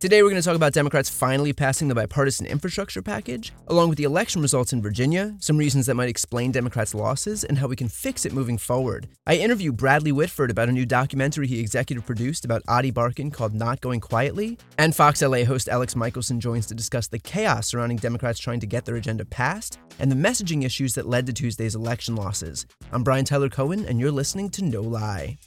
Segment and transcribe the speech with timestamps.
[0.00, 3.98] Today, we're going to talk about Democrats finally passing the bipartisan infrastructure package, along with
[3.98, 7.74] the election results in Virginia, some reasons that might explain Democrats' losses, and how we
[7.74, 9.08] can fix it moving forward.
[9.26, 13.54] I interview Bradley Whitford about a new documentary he executive produced about Ady Barkan called
[13.54, 17.98] Not Going Quietly, and Fox LA host Alex Michelson joins to discuss the chaos surrounding
[17.98, 21.74] Democrats trying to get their agenda passed and the messaging issues that led to Tuesday's
[21.74, 22.66] election losses.
[22.92, 25.38] I'm Brian Tyler Cohen, and you're listening to No Lie.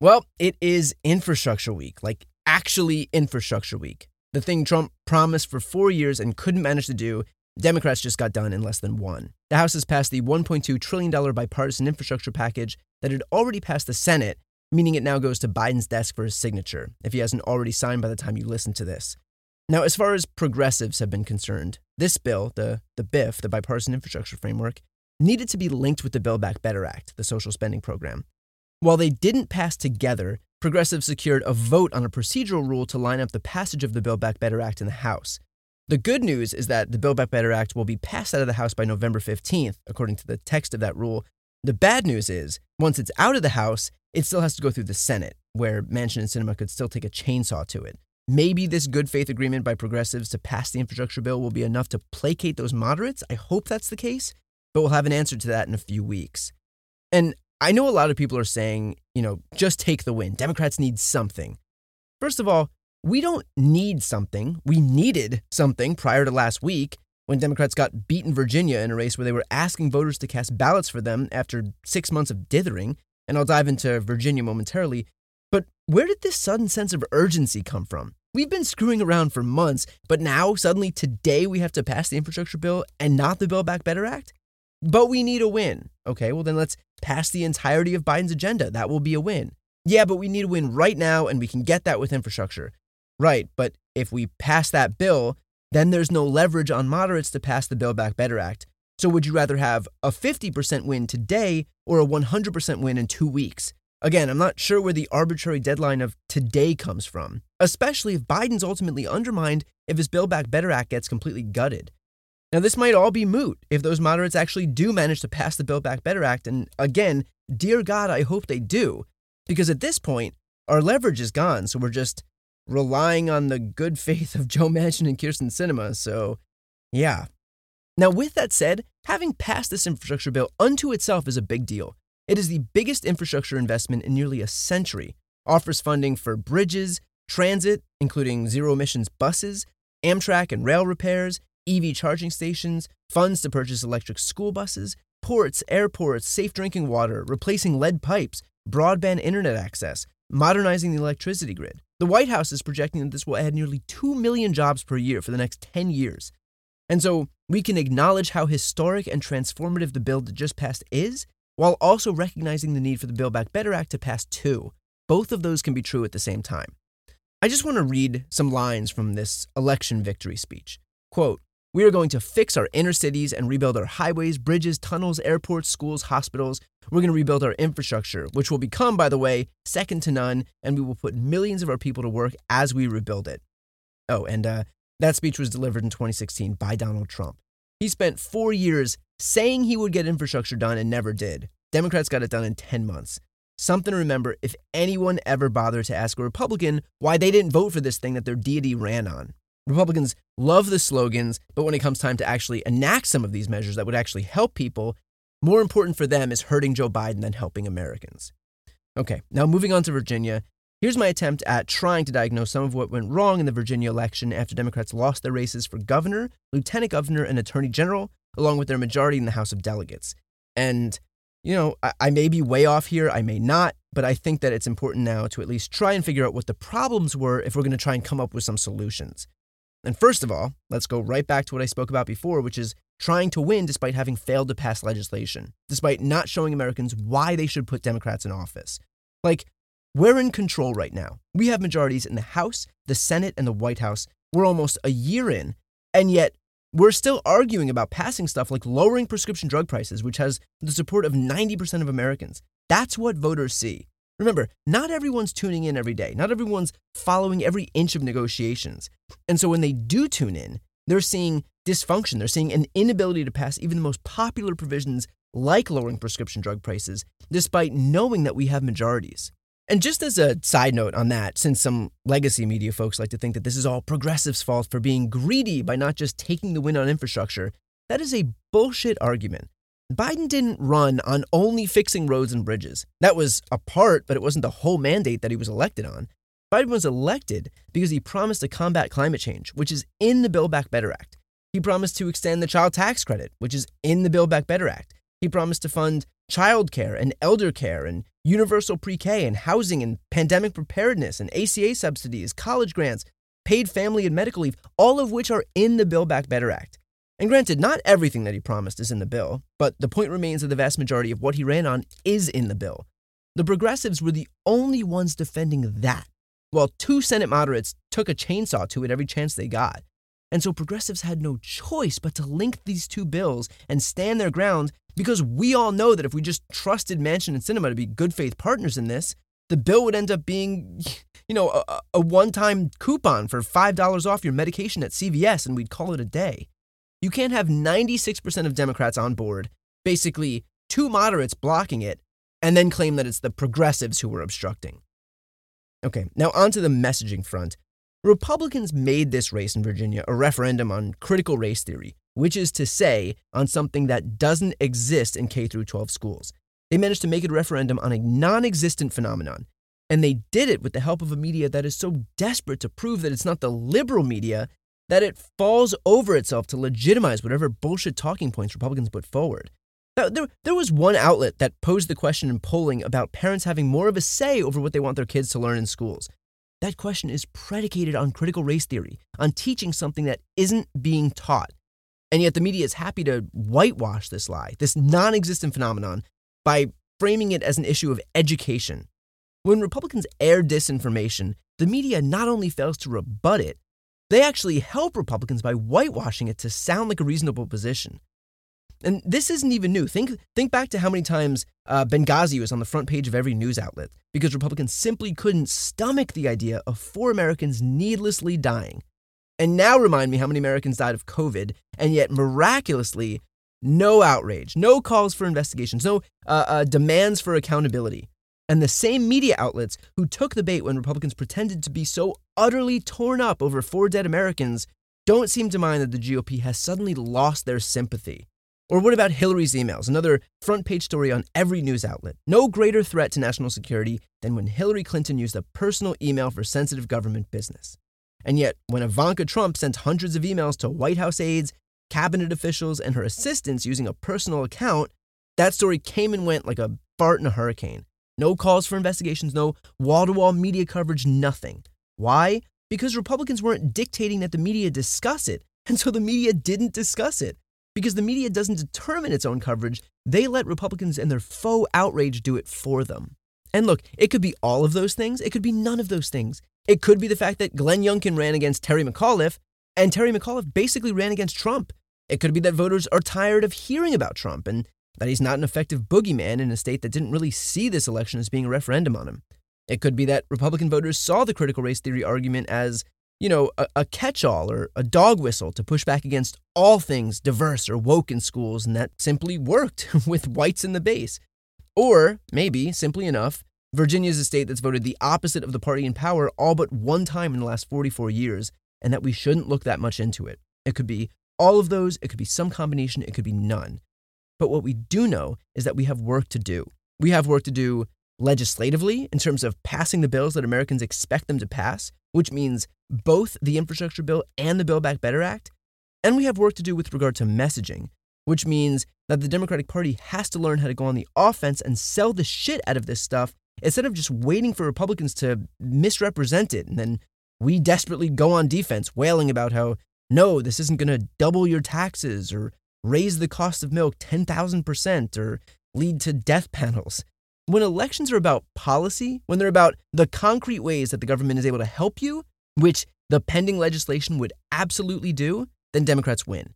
[0.00, 4.06] Well, it is infrastructure week, like actually infrastructure week.
[4.32, 7.24] The thing Trump promised for four years and couldn't manage to do,
[7.58, 9.30] Democrats just got done in less than one.
[9.50, 13.94] The House has passed the $1.2 trillion bipartisan infrastructure package that had already passed the
[13.94, 14.38] Senate,
[14.70, 18.00] meaning it now goes to Biden's desk for his signature, if he hasn't already signed
[18.00, 19.16] by the time you listen to this.
[19.68, 23.94] Now, as far as progressives have been concerned, this bill, the, the BIF, the Bipartisan
[23.94, 24.80] Infrastructure Framework,
[25.18, 28.24] needed to be linked with the Build Back Better Act, the social spending program.
[28.80, 33.18] While they didn't pass together, progressives secured a vote on a procedural rule to line
[33.18, 35.40] up the passage of the Build Back Better Act in the House.
[35.88, 38.46] The good news is that the Build Back Better Act will be passed out of
[38.46, 41.24] the House by November 15th, according to the text of that rule.
[41.64, 44.70] The bad news is, once it's out of the House, it still has to go
[44.70, 47.98] through the Senate, where Manchin and Sinema could still take a chainsaw to it.
[48.28, 51.88] Maybe this good faith agreement by progressives to pass the infrastructure bill will be enough
[51.88, 53.24] to placate those moderates.
[53.28, 54.34] I hope that's the case,
[54.72, 56.52] but we'll have an answer to that in a few weeks.
[57.10, 60.34] And I know a lot of people are saying, you know, just take the win.
[60.34, 61.58] Democrats need something.
[62.20, 62.70] First of all,
[63.02, 64.60] we don't need something.
[64.64, 69.18] We needed something prior to last week when Democrats got beaten Virginia in a race
[69.18, 72.96] where they were asking voters to cast ballots for them after six months of dithering.
[73.26, 75.06] And I'll dive into Virginia momentarily.
[75.50, 78.14] But where did this sudden sense of urgency come from?
[78.34, 82.16] We've been screwing around for months, but now suddenly today we have to pass the
[82.16, 84.32] infrastructure bill and not the Build Back Better Act?
[84.82, 85.90] But we need a win.
[86.06, 88.70] Okay, well, then let's pass the entirety of Biden's agenda.
[88.70, 89.52] That will be a win.
[89.84, 92.72] Yeah, but we need a win right now, and we can get that with infrastructure.
[93.18, 95.36] Right, but if we pass that bill,
[95.72, 98.66] then there's no leverage on moderates to pass the Build Back Better Act.
[98.98, 103.28] So would you rather have a 50% win today or a 100% win in two
[103.28, 103.72] weeks?
[104.00, 108.64] Again, I'm not sure where the arbitrary deadline of today comes from, especially if Biden's
[108.64, 111.90] ultimately undermined if his Build Back Better Act gets completely gutted.
[112.52, 115.64] Now, this might all be moot if those moderates actually do manage to pass the
[115.64, 116.46] Build Back Better Act.
[116.46, 119.04] And again, dear God, I hope they do.
[119.46, 120.34] Because at this point,
[120.66, 121.66] our leverage is gone.
[121.66, 122.24] So we're just
[122.66, 125.94] relying on the good faith of Joe Manchin and Kyrsten Sinema.
[125.94, 126.38] So,
[126.90, 127.26] yeah.
[127.98, 131.96] Now, with that said, having passed this infrastructure bill unto itself is a big deal.
[132.28, 135.16] It is the biggest infrastructure investment in nearly a century,
[135.46, 139.66] offers funding for bridges, transit, including zero emissions buses,
[140.04, 146.28] Amtrak and rail repairs, EV charging stations, funds to purchase electric school buses, ports, airports,
[146.28, 151.82] safe drinking water, replacing lead pipes, broadband internet access, modernizing the electricity grid.
[152.00, 155.20] The White House is projecting that this will add nearly 2 million jobs per year
[155.20, 156.32] for the next 10 years.
[156.88, 161.26] And so we can acknowledge how historic and transformative the bill that just passed is,
[161.56, 164.72] while also recognizing the need for the Build Back Better Act to pass too.
[165.08, 166.76] Both of those can be true at the same time.
[167.42, 170.78] I just want to read some lines from this election victory speech.
[171.10, 171.40] Quote,
[171.74, 175.68] we are going to fix our inner cities and rebuild our highways, bridges, tunnels, airports,
[175.68, 176.60] schools, hospitals.
[176.90, 180.46] We're going to rebuild our infrastructure, which will become, by the way, second to none,
[180.62, 183.42] and we will put millions of our people to work as we rebuild it.
[184.08, 184.64] Oh, and uh,
[184.98, 187.36] that speech was delivered in 2016 by Donald Trump.
[187.78, 191.50] He spent four years saying he would get infrastructure done and never did.
[191.70, 193.20] Democrats got it done in 10 months.
[193.58, 197.72] Something to remember if anyone ever bothered to ask a Republican why they didn't vote
[197.72, 199.34] for this thing that their deity ran on.
[199.68, 203.48] Republicans love the slogans, but when it comes time to actually enact some of these
[203.48, 204.96] measures that would actually help people,
[205.42, 208.32] more important for them is hurting Joe Biden than helping Americans.
[208.96, 210.42] Okay, now moving on to Virginia.
[210.80, 213.90] Here's my attempt at trying to diagnose some of what went wrong in the Virginia
[213.90, 218.68] election after Democrats lost their races for governor, lieutenant governor, and attorney general, along with
[218.68, 220.14] their majority in the House of Delegates.
[220.56, 220.98] And,
[221.42, 224.40] you know, I, I may be way off here, I may not, but I think
[224.40, 227.40] that it's important now to at least try and figure out what the problems were
[227.40, 229.26] if we're going to try and come up with some solutions.
[229.84, 232.58] And first of all, let's go right back to what I spoke about before, which
[232.58, 237.36] is trying to win despite having failed to pass legislation, despite not showing Americans why
[237.36, 238.80] they should put Democrats in office.
[239.22, 239.44] Like,
[239.94, 241.18] We're in control right now.
[241.34, 244.06] We have majorities in the House, the Senate, and the White House.
[244.32, 245.54] We're almost a year in,
[245.94, 246.34] and yet
[246.72, 251.04] we're still arguing about passing stuff like lowering prescription drug prices, which has the support
[251.04, 252.42] of 90% of Americans.
[252.68, 253.86] That's what voters see.
[254.18, 256.12] Remember, not everyone's tuning in every day.
[256.16, 258.90] Not everyone's following every inch of negotiations.
[259.28, 262.18] And so when they do tune in, they're seeing dysfunction.
[262.18, 266.62] They're seeing an inability to pass even the most popular provisions like lowering prescription drug
[266.62, 269.30] prices, despite knowing that we have majorities.
[269.68, 273.18] And just as a side note on that, since some legacy media folks like to
[273.18, 276.62] think that this is all progressives' fault for being greedy by not just taking the
[276.62, 277.52] win on infrastructure,
[277.90, 279.48] that is a bullshit argument.
[279.92, 282.84] Biden didn't run on only fixing roads and bridges.
[283.00, 286.08] That was a part, but it wasn't the whole mandate that he was elected on.
[286.52, 290.50] Biden was elected because he promised to combat climate change, which is in the Build
[290.50, 291.16] Back Better Act.
[291.54, 294.68] He promised to extend the child tax credit, which is in the Build Back Better
[294.68, 294.92] Act.
[295.22, 299.98] He promised to fund childcare and elder care and universal pre K and housing and
[300.10, 303.06] pandemic preparedness and ACA subsidies, college grants,
[303.46, 306.78] paid family and medical leave, all of which are in the Build Back Better Act.
[307.18, 310.42] And granted, not everything that he promised is in the bill, but the point remains
[310.42, 312.86] that the vast majority of what he ran on is in the bill.
[313.34, 316.06] The progressives were the only ones defending that,
[316.50, 319.82] while two Senate moderates took a chainsaw to it every chance they got.
[320.30, 324.30] And so progressives had no choice but to link these two bills and stand their
[324.30, 327.86] ground because we all know that if we just trusted Manchin and Sinema to be
[327.86, 329.14] good faith partners in this,
[329.48, 330.82] the bill would end up being,
[331.28, 335.56] you know, a, a one time coupon for $5 off your medication at CVS and
[335.56, 336.48] we'd call it a day.
[337.00, 339.50] You can't have 96% of Democrats on board,
[339.84, 342.00] basically two moderates blocking it,
[342.42, 344.80] and then claim that it's the progressives who were obstructing.
[345.84, 347.56] Okay, now onto the messaging front.
[348.02, 352.66] Republicans made this race in Virginia a referendum on critical race theory, which is to
[352.66, 356.32] say, on something that doesn't exist in K 12 schools.
[356.70, 359.46] They managed to make it a referendum on a non existent phenomenon.
[359.90, 362.68] And they did it with the help of a media that is so desperate to
[362.68, 364.48] prove that it's not the liberal media
[364.88, 369.50] that it falls over itself to legitimize whatever bullshit talking points Republicans put forward.
[369.96, 373.66] Now, there, there was one outlet that posed the question in polling about parents having
[373.66, 376.08] more of a say over what they want their kids to learn in schools.
[376.60, 381.50] That question is predicated on critical race theory, on teaching something that isn't being taught.
[382.10, 386.04] And yet the media is happy to whitewash this lie, this non existent phenomenon,
[386.44, 386.66] by
[386.98, 388.88] framing it as an issue of education.
[389.42, 393.58] When Republicans air disinformation, the media not only fails to rebut it,
[394.10, 398.00] they actually help Republicans by whitewashing it to sound like a reasonable position.
[398.82, 399.86] And this isn't even new.
[399.86, 403.14] Think, think back to how many times uh, Benghazi was on the front page of
[403.14, 408.82] every news outlet because Republicans simply couldn't stomach the idea of four Americans needlessly dying.
[409.38, 413.20] And now remind me how many Americans died of COVID, and yet miraculously,
[413.62, 418.08] no outrage, no calls for investigations, no uh, uh, demands for accountability.
[418.48, 422.16] And the same media outlets who took the bait when Republicans pretended to be so
[422.38, 424.66] utterly torn up over four dead Americans
[425.04, 428.28] don't seem to mind that the GOP has suddenly lost their sympathy.
[428.70, 432.16] Or what about Hillary's emails, another front page story on every news outlet?
[432.26, 436.44] No greater threat to national security than when Hillary Clinton used a personal email for
[436.44, 437.78] sensitive government business.
[438.24, 441.52] And yet, when Ivanka Trump sent hundreds of emails to White House aides,
[441.88, 444.90] cabinet officials, and her assistants using a personal account,
[445.38, 447.86] that story came and went like a fart in a hurricane.
[448.18, 451.62] No calls for investigations, no wall to wall media coverage, nothing.
[451.98, 452.42] Why?
[452.70, 457.20] Because Republicans weren't dictating that the media discuss it, and so the media didn't discuss
[457.20, 457.36] it
[457.74, 459.82] because the media doesn't determine its own coverage.
[460.06, 463.16] They let Republicans and their faux outrage do it for them.
[463.52, 465.20] And look, it could be all of those things.
[465.20, 466.40] It could be none of those things.
[466.68, 469.38] It could be the fact that Glenn Youngkin ran against Terry McAuliffe
[469.76, 471.72] and Terry McAuliffe basically ran against Trump.
[472.08, 474.68] It could be that voters are tired of hearing about Trump and
[474.98, 478.20] that he's not an effective boogeyman in a state that didn't really see this election
[478.20, 479.22] as being a referendum on him.
[479.68, 482.84] It could be that Republican voters saw the critical race theory argument as
[483.20, 486.78] you know, a, a catch all or a dog whistle to push back against all
[486.78, 491.18] things diverse or woke in schools, and that simply worked with whites in the base.
[491.74, 493.44] Or maybe, simply enough,
[493.74, 496.72] Virginia is a state that's voted the opposite of the party in power all but
[496.72, 500.26] one time in the last 44 years, and that we shouldn't look that much into
[500.26, 500.38] it.
[500.64, 503.80] It could be all of those, it could be some combination, it could be none.
[504.38, 506.70] But what we do know is that we have work to do.
[507.00, 507.86] We have work to do
[508.18, 512.66] legislatively in terms of passing the bills that Americans expect them to pass, which means
[512.90, 515.50] both the infrastructure bill and the Build Back Better Act.
[516.02, 517.88] And we have work to do with regard to messaging,
[518.24, 521.60] which means that the Democratic Party has to learn how to go on the offense
[521.60, 525.48] and sell the shit out of this stuff instead of just waiting for Republicans to
[525.58, 526.66] misrepresent it.
[526.66, 527.00] And then
[527.40, 529.76] we desperately go on defense, wailing about how,
[530.10, 532.52] no, this isn't going to double your taxes or
[532.84, 535.40] raise the cost of milk 10,000% or
[535.74, 537.04] lead to death panels.
[537.48, 541.46] When elections are about policy, when they're about the concrete ways that the government is
[541.46, 542.24] able to help you,
[542.56, 546.52] which the pending legislation would absolutely do, then Democrats win.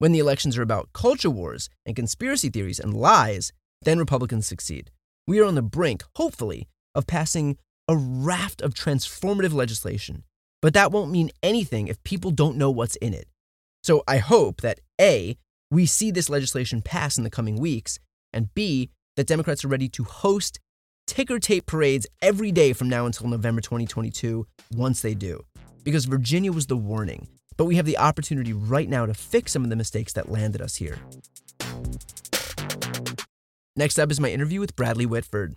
[0.00, 4.90] When the elections are about culture wars and conspiracy theories and lies, then Republicans succeed.
[5.26, 7.56] We are on the brink, hopefully, of passing
[7.88, 10.24] a raft of transformative legislation.
[10.60, 13.28] But that won't mean anything if people don't know what's in it.
[13.82, 15.38] So I hope that A,
[15.70, 17.98] we see this legislation pass in the coming weeks,
[18.30, 20.60] and B, that Democrats are ready to host
[21.06, 25.44] ticker tape parades every day from now until November 2022 once they do.
[25.82, 29.64] Because Virginia was the warning, but we have the opportunity right now to fix some
[29.64, 30.98] of the mistakes that landed us here.
[33.76, 35.56] Next up is my interview with Bradley Whitford.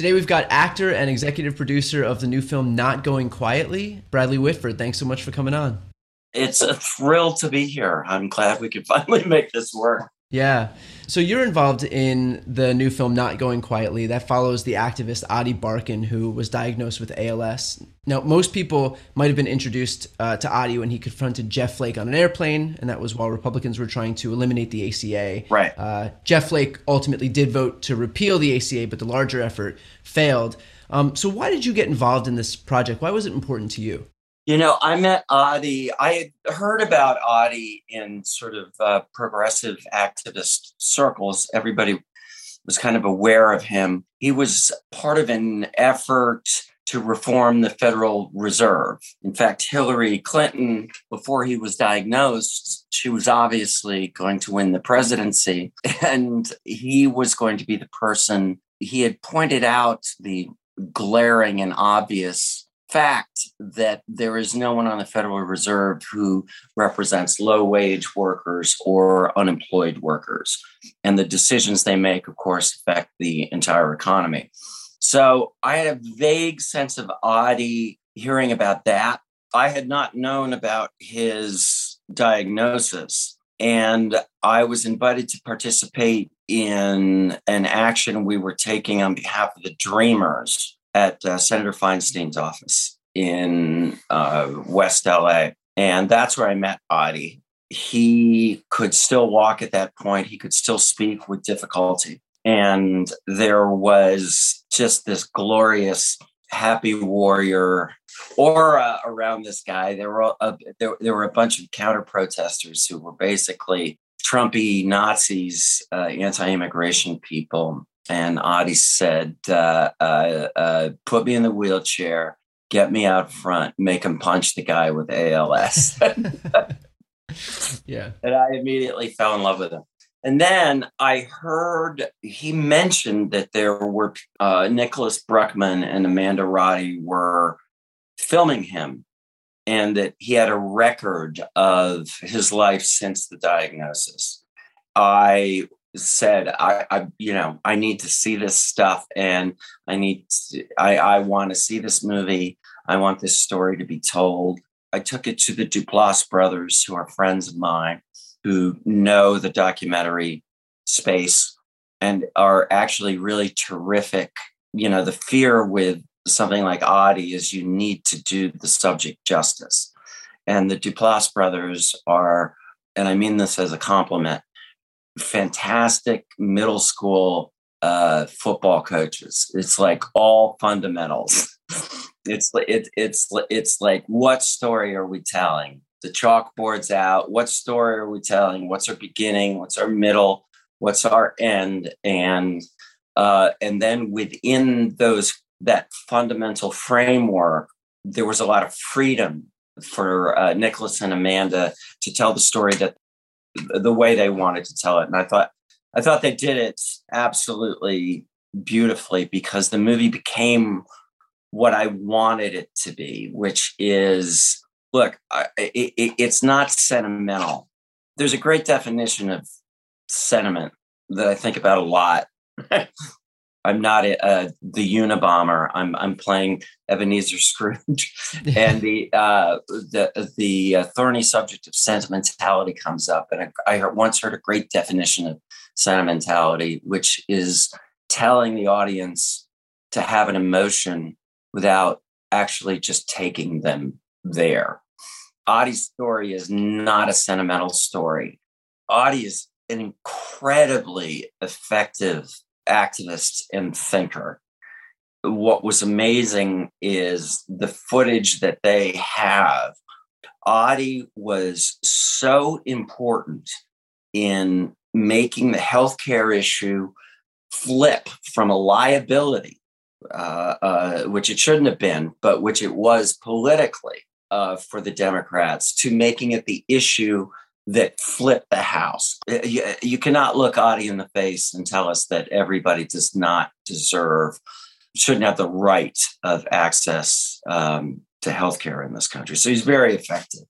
[0.00, 4.38] Today we've got actor and executive producer of the new film Not Going Quietly, Bradley
[4.38, 4.78] Whitford.
[4.78, 5.78] Thanks so much for coming on.
[6.32, 8.02] It's a thrill to be here.
[8.08, 10.10] I'm glad we could finally make this work.
[10.30, 10.68] Yeah.
[11.06, 15.52] So you're involved in the new film Not Going Quietly that follows the activist Ady
[15.52, 17.84] Barkan, who was diagnosed with ALS.
[18.06, 21.98] Now, most people might have been introduced uh, to Ady when he confronted Jeff Flake
[21.98, 25.44] on an airplane, and that was while Republicans were trying to eliminate the ACA.
[25.50, 25.74] Right.
[25.76, 30.56] Uh, Jeff Flake ultimately did vote to repeal the ACA, but the larger effort failed.
[30.88, 33.02] Um, so, why did you get involved in this project?
[33.02, 34.06] Why was it important to you?
[34.46, 35.92] You know, I met Ady.
[35.92, 41.50] I had heard about Ady in sort of uh, progressive activist circles.
[41.52, 42.02] Everybody
[42.64, 44.06] was kind of aware of him.
[44.18, 46.48] He was part of an effort
[46.86, 48.98] to reform the Federal Reserve.
[49.22, 54.80] In fact, Hillary Clinton, before he was diagnosed, she was obviously going to win the
[54.80, 55.72] presidency.
[56.02, 60.48] And he was going to be the person, he had pointed out the
[60.92, 66.46] glaring and obvious fact that there is no one on the Federal Reserve who
[66.76, 70.60] represents low wage workers or unemployed workers.
[71.04, 74.50] And the decisions they make, of course, affect the entire economy.
[75.00, 79.20] So I had a vague sense of Ady hearing about that.
[79.52, 83.36] I had not known about his diagnosis.
[83.58, 89.62] And I was invited to participate in an action we were taking on behalf of
[89.62, 95.50] the Dreamers at uh, Senator Feinstein's office in uh, West LA.
[95.76, 97.42] And that's where I met Ady.
[97.68, 102.20] He could still walk at that point, he could still speak with difficulty.
[102.44, 106.18] And there was just this glorious
[106.50, 107.90] happy warrior
[108.36, 109.94] aura around this guy.
[109.94, 114.86] There were a, there, there were a bunch of counter protesters who were basically Trumpy
[114.86, 122.38] Nazis, uh, anti-immigration people, and Ady said, uh, uh, uh, "Put me in the wheelchair,
[122.70, 125.98] get me out front, make him punch the guy with ALS."
[127.86, 129.82] yeah, and I immediately fell in love with him.
[130.22, 137.00] And then I heard he mentioned that there were uh, Nicholas Bruckman and Amanda Roddy
[137.02, 137.56] were
[138.18, 139.04] filming him,
[139.66, 144.44] and that he had a record of his life since the diagnosis.
[144.94, 149.54] I said I, I you know i need to see this stuff and
[149.88, 152.58] i need to, i i want to see this movie.
[152.86, 154.58] I want this story to be told.
[154.92, 158.02] I took it to the duplass brothers who are friends of mine
[158.44, 160.42] who know the documentary
[160.86, 161.56] space
[162.00, 164.32] and are actually really terrific
[164.72, 169.24] you know the fear with something like Ady is you need to do the subject
[169.24, 169.92] justice
[170.46, 172.56] and the duplass brothers are
[172.96, 174.42] and i mean this as a compliment
[175.18, 179.50] fantastic middle school uh, football coaches.
[179.54, 181.58] It's like all fundamentals.
[182.24, 185.82] it's it, it's it's like what story are we telling?
[186.02, 187.30] The chalkboard's out.
[187.30, 188.68] What story are we telling?
[188.68, 189.58] What's our beginning?
[189.58, 190.46] What's our middle?
[190.78, 191.94] What's our end?
[192.04, 192.62] And
[193.16, 197.68] Uh, and then within those that fundamental framework,
[198.04, 199.50] there was a lot of freedom
[199.82, 202.96] for uh, Nicholas and Amanda to tell the story that
[203.54, 205.06] the way they wanted to tell it.
[205.06, 205.50] And I thought
[205.96, 206.80] I thought they did it
[207.12, 208.24] absolutely
[208.64, 210.84] beautifully because the movie became
[211.50, 215.18] what I wanted it to be, which is look,
[215.56, 217.68] it, it, it's not sentimental.
[218.16, 219.48] There's a great definition of
[220.08, 220.72] sentiment
[221.10, 222.26] that I think about a lot.
[223.64, 225.68] I'm not a, uh, the Unabomber.
[225.74, 228.14] I'm I'm playing Ebenezer Scrooge,
[228.56, 233.28] and the uh, the the uh, thorny subject of sentimentality comes up.
[233.30, 235.40] And I, I once heard a great definition of
[235.74, 237.70] sentimentality, which is
[238.08, 239.46] telling the audience
[239.92, 241.16] to have an emotion
[241.52, 244.80] without actually just taking them there.
[245.48, 248.40] Ady's story is not a sentimental story.
[248.90, 252.30] Ady is an incredibly effective
[252.68, 254.40] activist and thinker.
[255.22, 259.74] What was amazing is the footage that they have.
[260.46, 263.50] Ady was so important
[264.12, 266.92] in making the healthcare issue
[267.52, 269.60] flip from a liability,
[270.10, 274.90] uh, uh, which it shouldn't have been, but which it was politically uh, for the
[274.90, 277.28] Democrats, to making it the issue
[277.66, 279.18] that flipped the House.
[279.30, 283.14] Uh, you, you cannot look Ady in the face and tell us that everybody does
[283.14, 284.38] not deserve,
[284.96, 289.36] shouldn't have the right of access um, to healthcare in this country.
[289.36, 290.42] So he's very effective.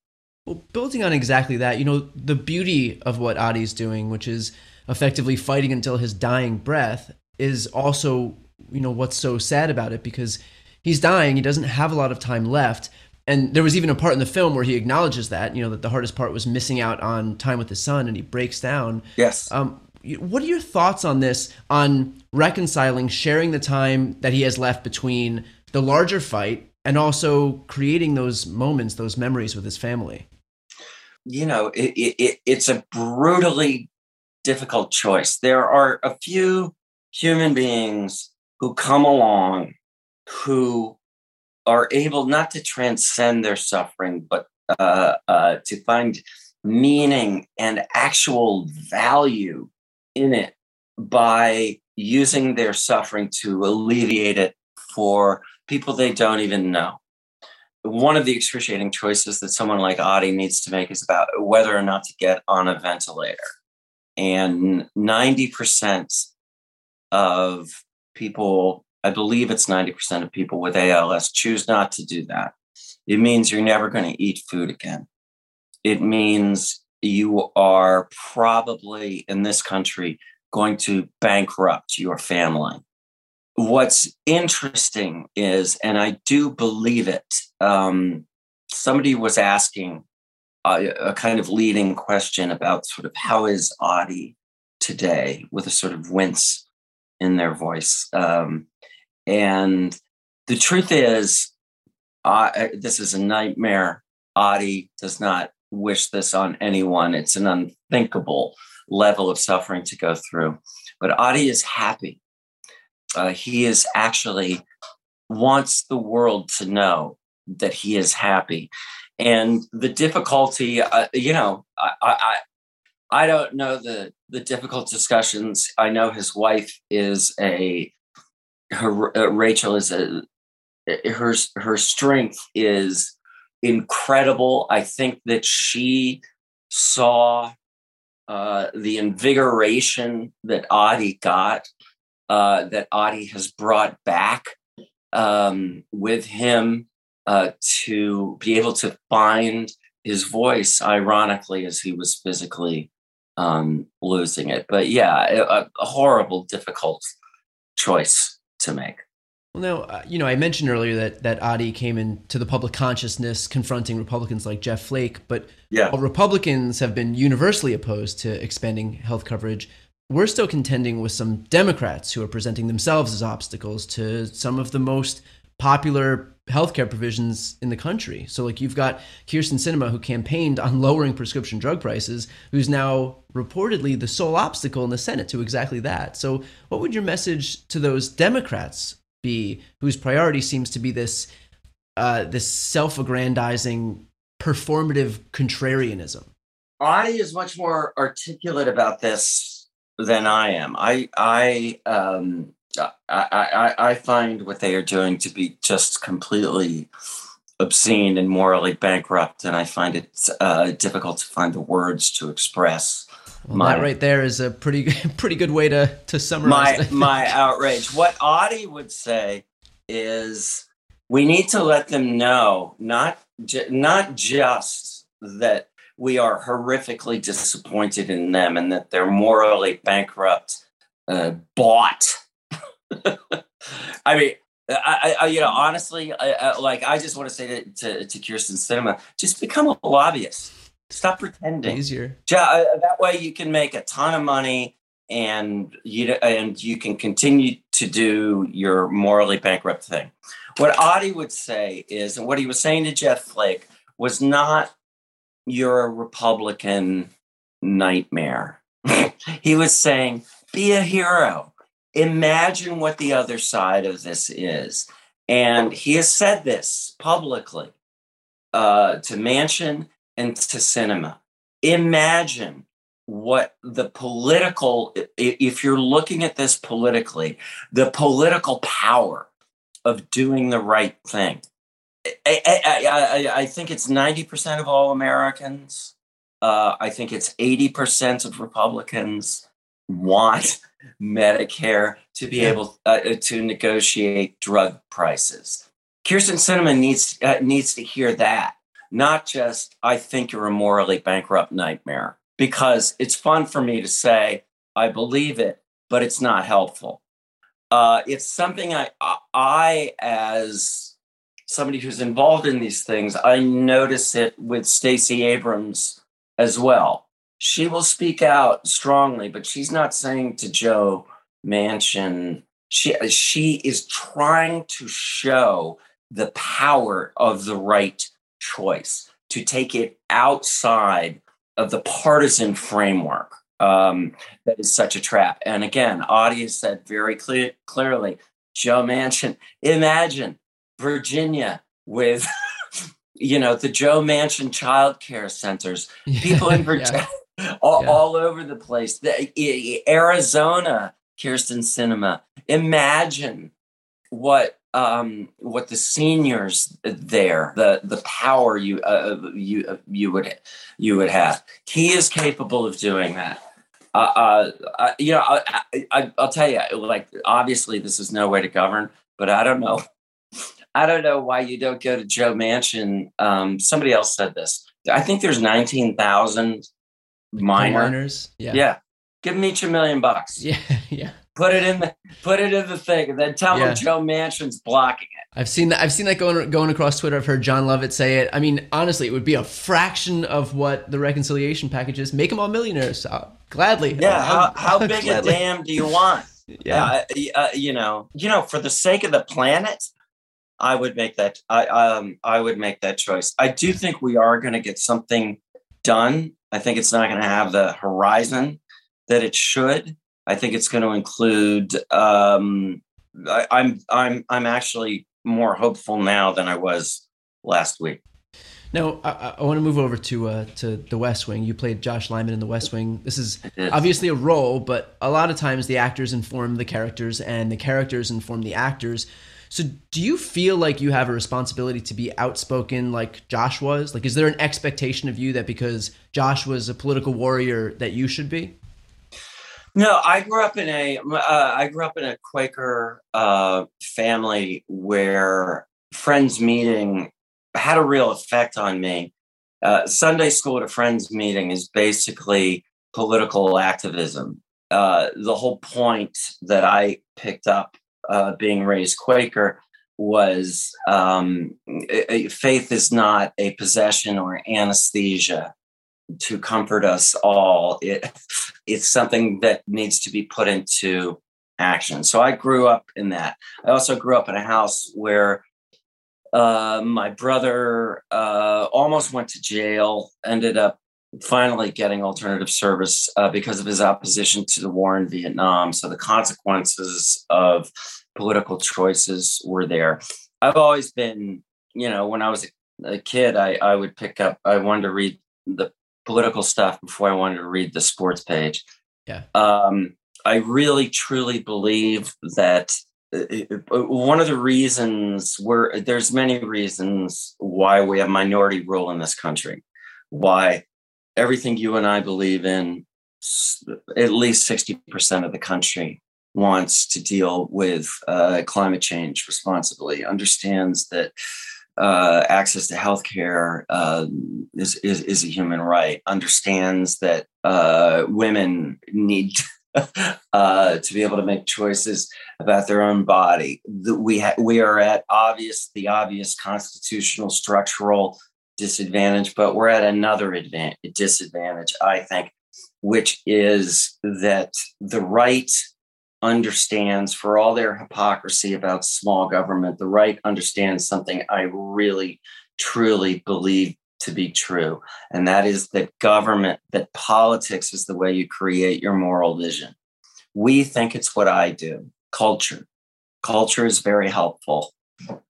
[0.46, 4.52] Well, building on exactly that, you know, the beauty of what Ady's doing, which is
[4.88, 8.36] effectively fighting until his dying breath, is also,
[8.70, 10.38] you know, what's so sad about it because
[10.82, 11.36] he's dying.
[11.36, 12.88] He doesn't have a lot of time left.
[13.26, 15.70] And there was even a part in the film where he acknowledges that, you know,
[15.70, 18.60] that the hardest part was missing out on time with his son and he breaks
[18.60, 19.02] down.
[19.16, 19.50] Yes.
[19.52, 19.80] Um,
[20.18, 24.82] what are your thoughts on this, on reconciling, sharing the time that he has left
[24.82, 30.26] between the larger fight and also creating those moments, those memories with his family?
[31.24, 33.90] you know, it, it, it's a brutally
[34.44, 35.38] difficult choice.
[35.38, 36.74] There are a few
[37.12, 38.30] human beings
[38.60, 39.74] who come along
[40.28, 40.96] who
[41.70, 44.46] are able not to transcend their suffering, but
[44.78, 46.18] uh, uh, to find
[46.62, 49.68] meaning and actual value
[50.14, 50.54] in it
[50.98, 54.54] by using their suffering to alleviate it
[54.94, 57.00] for people they don't even know
[57.82, 61.76] one of the excruciating choices that someone like Ady needs to make is about whether
[61.76, 63.38] or not to get on a ventilator.
[64.16, 66.26] And 90%
[67.10, 67.70] of
[68.14, 72.54] people, I believe it's 90% of people with ALS, choose not to do that.
[73.06, 75.06] It means you're never going to eat food again.
[75.82, 80.18] It means you are probably in this country
[80.52, 82.80] going to bankrupt your family
[83.68, 88.26] what's interesting is, and I do believe it, um,
[88.72, 90.04] somebody was asking
[90.64, 94.36] a, a, kind of leading question about sort of how is Ady
[94.78, 96.68] today with a sort of wince
[97.18, 98.08] in their voice.
[98.12, 98.66] Um,
[99.30, 99.98] and
[100.46, 101.52] the truth is,
[102.24, 104.02] this is a nightmare.
[104.36, 107.14] Ady does not wish this on anyone.
[107.14, 108.54] It's an unthinkable
[108.88, 110.58] level of suffering to go through.
[111.00, 112.20] But Ady is happy
[113.14, 114.64] uh, he is actually
[115.28, 117.16] wants the world to know
[117.46, 118.70] that he is happy.
[119.18, 122.36] And the difficulty, uh, you know, I, I,
[123.10, 125.68] I don't know the the difficult discussions.
[125.76, 127.92] I know his wife is a
[128.72, 130.22] her uh, Rachel is a
[131.04, 133.16] her her strength is
[133.62, 134.66] incredible.
[134.70, 136.22] I think that she
[136.70, 137.52] saw
[138.28, 141.68] uh, the invigoration that Ady got
[142.28, 144.46] uh, that Ady has brought back
[145.12, 146.86] um, with him
[147.26, 147.50] uh,
[147.84, 149.70] to be able to find
[150.04, 152.90] his voice, ironically, as he was physically
[153.36, 154.66] um, losing it.
[154.68, 157.04] But yeah, a, a, horrible, difficult
[157.76, 158.96] choice to make.
[159.54, 162.72] Well, now, uh, you know, I mentioned earlier that that Ady came into the public
[162.72, 165.90] consciousness confronting Republicans like Jeff Flake, but yeah.
[165.96, 169.68] Republicans have been universally opposed to expanding health coverage
[170.10, 174.72] we're still contending with some Democrats who are presenting themselves as obstacles to some of
[174.72, 175.22] the most
[175.58, 178.26] popular healthcare provisions in the country.
[178.28, 183.16] So, like, you've got Kyrsten Sinema who campaigned on lowering prescription drug prices, who's now
[183.32, 186.16] reportedly the sole obstacle in the Senate to exactly that.
[186.16, 191.26] So, what would your message to those Democrats be, whose priority seems to be this
[191.96, 194.06] uh, this self-aggrandizing,
[194.40, 196.24] performative contrarianism?
[196.82, 200.76] Ady is much more articulate about this than I am.
[200.78, 206.88] I I um I, I I find what they are doing to be just completely
[207.58, 212.30] obscene and morally bankrupt, and I find it uh, difficult to find the words to
[212.30, 213.06] express.
[213.46, 217.24] Well, my, that right there is a pretty pretty good way to to summarize my
[217.24, 217.92] my outrage.
[217.94, 219.44] What Ady would say
[219.88, 220.66] is,
[221.08, 223.18] we need to let them know not
[223.70, 230.64] not just that we are horrifically disappointed in them and that they're morally bankrupt,
[231.06, 232.16] uh, bought.
[234.06, 234.32] I mean,
[234.68, 238.06] I, I, you know, honestly, I, I, like I just want to say to, to,
[238.06, 240.52] to Kyrsten Sinema, just become a lobbyist.
[240.90, 241.76] Stop pretending.
[241.76, 242.18] Easier.
[242.32, 244.76] Uh, that way, you can make a ton of money,
[245.08, 250.10] and you and you can continue to do your morally bankrupt thing.
[250.58, 254.74] What Ady would say is, and what he was saying to Jeff Flake was not
[255.46, 257.10] you're a Republican
[257.62, 258.60] nightmare.
[259.42, 261.52] he was saying, be a hero.
[261.94, 264.88] Imagine what the other side of this is.
[265.28, 267.72] And he has said this publicly
[268.52, 271.18] uh, to Manchin and to Sinema.
[271.62, 272.66] Imagine
[273.06, 277.38] what the political, if you're looking at this politically,
[277.72, 279.28] the political power
[279.84, 281.42] of doing the right thing.
[282.06, 285.94] I, I, I, I think it's 90% of all Americans.
[286.40, 289.49] Uh, I think it's 80% of Republicans
[289.98, 290.60] want
[291.00, 295.68] Medicare to be able uh, to negotiate drug prices.
[296.04, 298.54] Kyrsten Sinema needs uh, needs to hear that,
[298.90, 303.88] not just "I think you're a morally bankrupt nightmare," because it's fun for me to
[303.88, 307.02] say I believe it, but it's not helpful.
[307.70, 308.90] Uh, it's something I
[309.34, 310.96] I as
[311.46, 316.00] somebody who's involved in these things, I notice it with Stacey Abrams
[316.38, 317.09] as well
[317.40, 321.06] she will speak out strongly, but she's not saying to Joe
[321.44, 322.42] Manchin.
[322.68, 325.78] She she is trying to show
[326.10, 328.06] the power of the right
[328.40, 331.22] choice to take it outside
[331.56, 334.12] of the partisan framework um,
[334.44, 335.42] that is such a trap.
[335.46, 338.18] And again, audience said very clear, clearly,
[338.54, 339.38] Joe Manchin.
[339.62, 340.38] Imagine
[340.78, 342.26] Virginia with.
[343.14, 345.90] you know the Joe Manchin child care centers.
[346.06, 347.06] People in Virginia,
[347.60, 347.90] all, yeah.
[347.90, 348.98] all over the place.
[348.98, 352.20] The, Arizona, Kyrsten Sinema.
[352.48, 353.52] Imagine
[354.10, 360.38] what um, what the seniors there, the the power you uh, you uh, you would
[360.78, 361.44] you would have.
[361.66, 363.42] He is capable of doing that.
[363.92, 368.42] Uh, uh, you know, I, I, I'll tell you, like obviously this is no way
[368.42, 369.82] to govern, but I don't know.
[370.72, 373.10] I don't know why you don't go to Joe Manchin.
[373.18, 374.64] Um, somebody else said this.
[374.88, 376.68] I think there's 19,000
[377.32, 377.82] minor.
[377.82, 378.30] minors.
[378.38, 378.52] Yeah.
[378.54, 378.78] Yeah.
[379.22, 380.42] Give them each a million bucks.
[380.44, 380.58] Yeah.
[380.88, 381.10] Yeah.
[381.36, 383.66] Put it in the put it in the thing, and then tell yeah.
[383.66, 385.38] them Joe Manchin's blocking it.
[385.38, 385.80] I've seen that.
[385.80, 387.16] I've seen that going going across Twitter.
[387.16, 388.28] I've heard Jon Lovett say it.
[388.32, 392.12] I mean, honestly, it would be a fraction of what the reconciliation package is.
[392.12, 393.06] Make them all millionaires.
[393.06, 393.94] Uh, gladly.
[393.94, 394.22] Yeah.
[394.22, 395.32] how, how big gladly.
[395.32, 396.26] a dam do you want?
[396.64, 396.84] Yeah.
[396.84, 397.04] Uh,
[397.36, 398.08] uh, you know.
[398.12, 399.84] You know, for the sake of the planet,
[400.58, 401.38] I would make that.
[401.48, 402.18] I um.
[402.24, 403.34] I would make that choice.
[403.38, 405.38] I do think we are going to get something
[405.84, 408.60] done I think it's not going to have the horizon
[409.08, 409.96] that it should.
[410.26, 411.74] I think it's going to include.
[411.92, 412.82] Um,
[413.26, 417.06] I, I'm I'm I'm actually more hopeful now than I was
[417.42, 418.02] last week.
[418.72, 421.42] Now, I, I want to move over to uh, to The West Wing.
[421.42, 423.00] You played Josh Lyman in The West Wing.
[423.02, 423.40] This is
[423.72, 427.56] obviously a role, but a lot of times the actors inform the characters, and the
[427.56, 429.06] characters inform the actors.
[429.50, 433.94] So do you feel like you have a responsibility to be outspoken like Josh was?
[433.94, 437.92] Like is there an expectation of you that because Josh was a political warrior that
[437.92, 438.56] you should be?
[439.74, 444.64] No, I grew up in a uh, I grew up in a Quaker uh, family
[444.68, 447.10] where friends meeting
[447.56, 449.12] had a real effect on me.
[449.62, 454.42] Uh, Sunday school at a friends meeting is basically political activism.
[454.70, 457.76] Uh, the whole point that I picked up
[458.08, 459.60] uh, being raised Quaker
[459.96, 461.56] was um,
[462.30, 465.54] faith is not a possession or anesthesia
[466.20, 467.78] to comfort us all.
[467.82, 468.10] It,
[468.66, 471.20] it's something that needs to be put into
[471.58, 472.02] action.
[472.02, 473.36] So I grew up in that.
[473.64, 475.44] I also grew up in a house where
[476.32, 480.78] uh, my brother uh, almost went to jail, ended up
[481.22, 485.72] finally getting alternative service uh, because of his opposition to the war in Vietnam.
[485.72, 487.70] So the consequences of
[488.14, 490.00] political choices were there.
[490.40, 491.42] I've always been,
[491.74, 492.50] you know, when I was
[492.84, 495.72] a kid, I, I would pick up, I wanted to read the
[496.06, 498.64] political stuff before I wanted to read the sports page.
[499.06, 499.24] Yeah.
[499.34, 502.72] Um, I really truly believe that
[503.14, 503.24] uh,
[503.74, 508.98] uh, one of the reasons we're there's many reasons why we have minority rule in
[508.98, 509.64] this country,
[510.10, 510.64] why
[511.20, 512.86] everything you and I believe in,
[513.96, 516.02] at least 60% of the country
[516.32, 521.12] wants to deal with uh, climate change responsibly, understands that
[521.76, 524.06] uh, access to healthcare uh,
[524.54, 526.02] is, is, is a human right.
[526.06, 529.32] Understands that uh, women need
[530.32, 533.62] uh, to be able to make choices about their own body.
[533.66, 538.18] We ha- we are at obvious the obvious constitutional structural
[538.60, 542.30] disadvantage, but we're at another advantage, disadvantage, I think,
[542.82, 545.50] which is that the right
[546.22, 552.20] understands, for all their hypocrisy about small government, the right understands something I really,
[552.58, 554.82] truly believe to be true.
[555.10, 559.74] And that is that government, that politics is the way you create your moral vision.
[560.34, 562.66] We think it's what I do culture.
[563.22, 564.72] Culture is very helpful.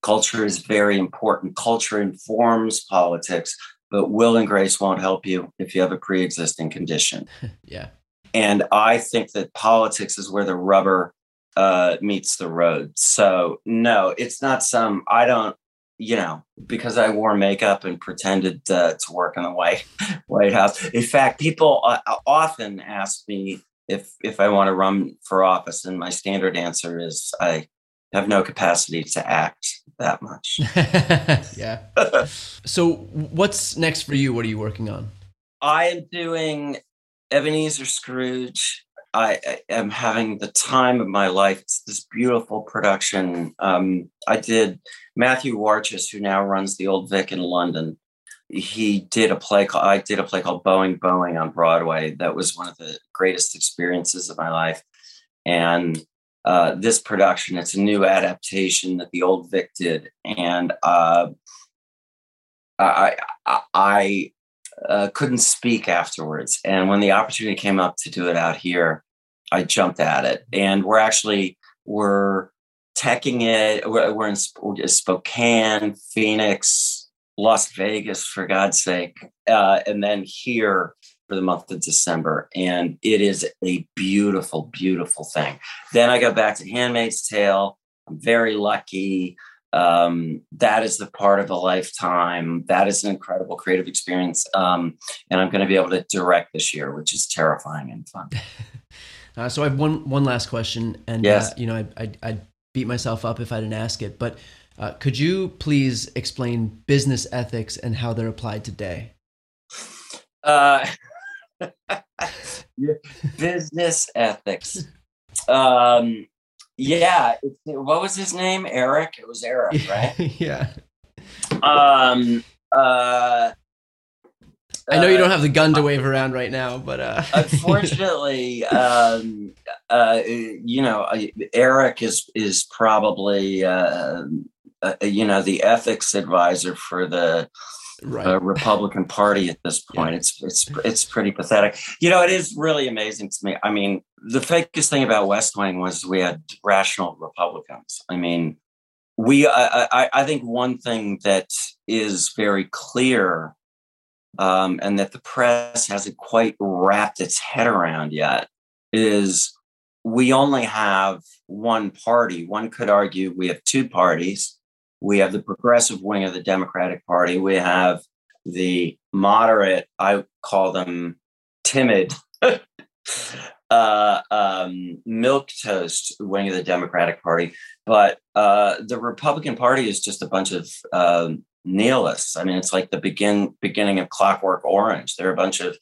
[0.02, 1.56] Culture is very important.
[1.56, 3.56] Culture informs politics,
[3.90, 7.28] but will and grace won't help you if you have a pre existing condition.
[7.64, 7.88] yeah.
[8.32, 11.14] And I think that politics is where the rubber
[11.56, 12.92] uh, meets the road.
[12.96, 15.56] So, no, it's not some, I don't,
[15.98, 19.84] you know, because I wore makeup and pretended uh, to work in the White
[20.26, 20.82] White House.
[20.90, 25.84] In fact, people uh, often ask me if if I want to run for office,
[25.84, 27.68] and my standard answer is I
[28.12, 30.60] have no capacity to act that much.
[31.56, 31.80] yeah.
[32.64, 34.32] so, what's next for you?
[34.32, 35.10] What are you working on?
[35.60, 36.78] I am doing
[37.30, 38.84] Ebenezer Scrooge.
[39.12, 41.60] I, I am having the time of my life.
[41.60, 43.54] It's this beautiful production.
[43.58, 44.80] Um, I did
[45.16, 47.98] Matthew Warchus, who now runs the Old Vic in London.
[48.48, 52.16] He did a play called I did a play called Boeing Boeing on Broadway.
[52.16, 54.82] That was one of the greatest experiences of my life.
[55.46, 56.00] And
[56.44, 61.28] uh, this production, it's a new adaptation that the Old Vic did, and uh,
[62.78, 64.32] I I, I
[64.88, 66.60] uh, couldn't speak afterwards.
[66.64, 69.04] And when the opportunity came up to do it out here,
[69.52, 70.46] I jumped at it.
[70.52, 72.48] And we're actually we're
[72.96, 73.88] teching it.
[73.88, 80.94] We're, we're in Spokane, Phoenix, Las Vegas, for God's sake, uh, and then here
[81.30, 82.48] for the month of December.
[82.54, 85.60] And it is a beautiful, beautiful thing.
[85.92, 87.78] Then I go back to Handmaid's Tale.
[88.08, 89.36] I'm very lucky
[89.72, 92.64] um, that is the part of a lifetime.
[92.66, 94.44] That is an incredible creative experience.
[94.54, 94.98] Um,
[95.30, 98.30] and I'm going to be able to direct this year, which is terrifying and fun.
[99.36, 101.52] uh, so I have one one last question, and uh, yes.
[101.52, 104.38] Uh, you know, I, I I'd beat myself up if I didn't ask it, but
[104.78, 109.12] uh, could you please explain business ethics and how they're applied today?
[110.42, 110.86] Uh,
[113.38, 114.86] business ethics.
[115.48, 116.26] Um,
[116.76, 117.36] yeah.
[117.64, 118.66] what was his name?
[118.68, 119.16] Eric.
[119.18, 120.14] It was Eric, right?
[120.40, 120.72] yeah.
[121.62, 122.44] Um.
[122.72, 123.52] Uh.
[124.90, 127.22] I know you don't have the gun to uh, wave around right now, but uh.
[127.34, 129.52] unfortunately, um,
[129.88, 134.24] uh, you know, uh, Eric is is probably uh,
[134.82, 137.48] uh, you know the ethics advisor for the
[138.02, 138.26] right.
[138.26, 140.12] uh, Republican Party at this point.
[140.12, 140.18] Yeah.
[140.18, 141.78] It's it's it's pretty pathetic.
[142.00, 143.56] You know, it is really amazing to me.
[143.62, 148.00] I mean, the fakest thing about West Wing was we had rational Republicans.
[148.08, 148.56] I mean,
[149.16, 151.48] we I, I, I think one thing that
[151.86, 153.54] is very clear,
[154.38, 158.48] um, and that the press hasn't quite wrapped its head around yet,
[158.92, 159.52] is
[160.04, 162.46] we only have one party.
[162.46, 164.56] One could argue we have two parties
[165.00, 167.38] we have the progressive wing of the Democratic Party.
[167.38, 168.02] We have
[168.44, 171.18] the moderate, I call them
[171.64, 172.14] timid,
[173.70, 177.54] uh, um, milk toast wing of the Democratic Party.
[177.86, 181.30] But uh, the Republican Party is just a bunch of uh,
[181.64, 182.36] nihilists.
[182.36, 185.16] I mean, it's like the begin beginning of Clockwork Orange.
[185.16, 185.76] They're a bunch of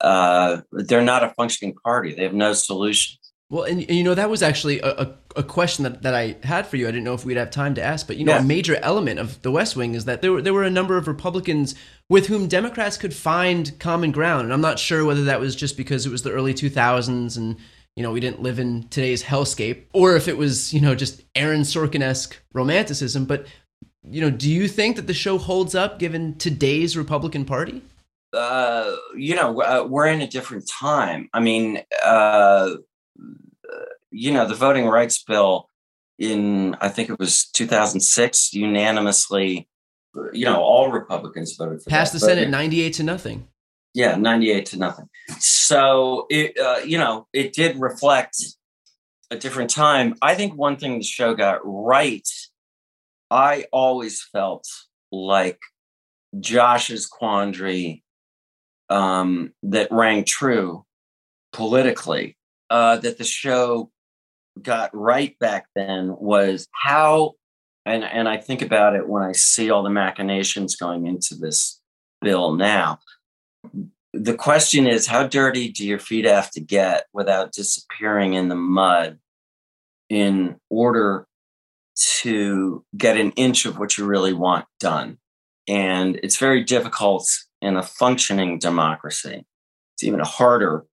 [0.00, 2.14] uh, they're not a functioning party.
[2.14, 3.19] They have no solution.
[3.50, 6.36] Well, and, and, you know that was actually a, a, a, question that, that I
[6.44, 6.86] had for you.
[6.86, 8.38] I didn't know if we'd have time to ask, but you know, yeah.
[8.38, 10.96] a major element of the West Wing is that there were there were a number
[10.96, 11.74] of Republicans
[12.08, 15.76] with whom Democrats could find common ground, and I'm not sure whether that was just
[15.76, 17.56] because it was the early 2000s and
[17.96, 21.20] you know we didn't live in today's hellscape, or if it was you know just
[21.34, 23.24] Aaron Sorkin esque romanticism.
[23.24, 23.46] But
[24.08, 27.82] you know, do you think that the show holds up given today's Republican Party?
[28.32, 31.28] Uh, you know, uh, we're in a different time.
[31.34, 31.82] I mean.
[32.04, 32.76] Uh
[34.10, 35.68] you know, the voting rights bill
[36.18, 39.68] in, I think it was 2006, unanimously,
[40.32, 42.20] you know, all Republicans voted for Passed that.
[42.20, 43.48] the Senate 98 to nothing.
[43.94, 45.08] Yeah, 98 to nothing.
[45.38, 48.36] So it, uh, you know, it did reflect
[49.30, 50.14] a different time.
[50.22, 52.28] I think one thing the show got right,
[53.30, 54.66] I always felt
[55.12, 55.58] like
[56.38, 58.04] Josh's quandary
[58.88, 60.84] um, that rang true
[61.52, 62.36] politically,
[62.70, 63.90] uh, that the show
[64.60, 67.34] got right back then was how,
[67.84, 71.80] and, and I think about it when I see all the machinations going into this
[72.20, 72.98] bill now.
[74.12, 78.56] The question is, how dirty do your feet have to get without disappearing in the
[78.56, 79.18] mud
[80.08, 81.26] in order
[82.22, 85.18] to get an inch of what you really want done?
[85.68, 87.28] And it's very difficult
[87.62, 89.44] in a functioning democracy.
[89.94, 90.86] It's even harder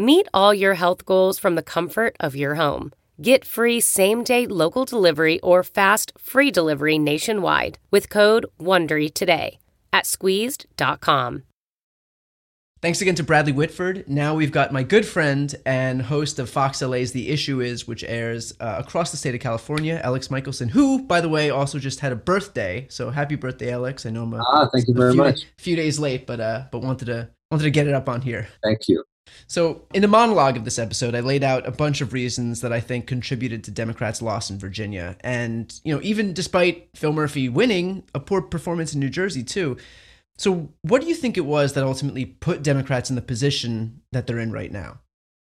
[0.00, 2.92] Meet all your health goals from the comfort of your home.
[3.20, 9.58] Get free same day local delivery or fast free delivery nationwide with code WONDERY today
[9.92, 11.42] at squeezed.com.
[12.80, 14.04] Thanks again to Bradley Whitford.
[14.08, 18.04] Now we've got my good friend and host of Fox LA's The Issue Is, which
[18.04, 21.98] airs uh, across the state of California, Alex Michaelson, who, by the way, also just
[21.98, 22.86] had a birthday.
[22.88, 24.06] So happy birthday, Alex!
[24.06, 25.46] I know I'm a, ah, thank you very few, much.
[25.58, 28.46] few days late, but uh, but wanted to wanted to get it up on here.
[28.62, 29.02] Thank you.
[29.46, 32.72] So, in the monologue of this episode, I laid out a bunch of reasons that
[32.72, 35.16] I think contributed to Democrats' loss in Virginia.
[35.20, 39.76] And, you know, even despite Phil Murphy winning, a poor performance in New Jersey, too.
[40.36, 44.26] So, what do you think it was that ultimately put Democrats in the position that
[44.26, 45.00] they're in right now?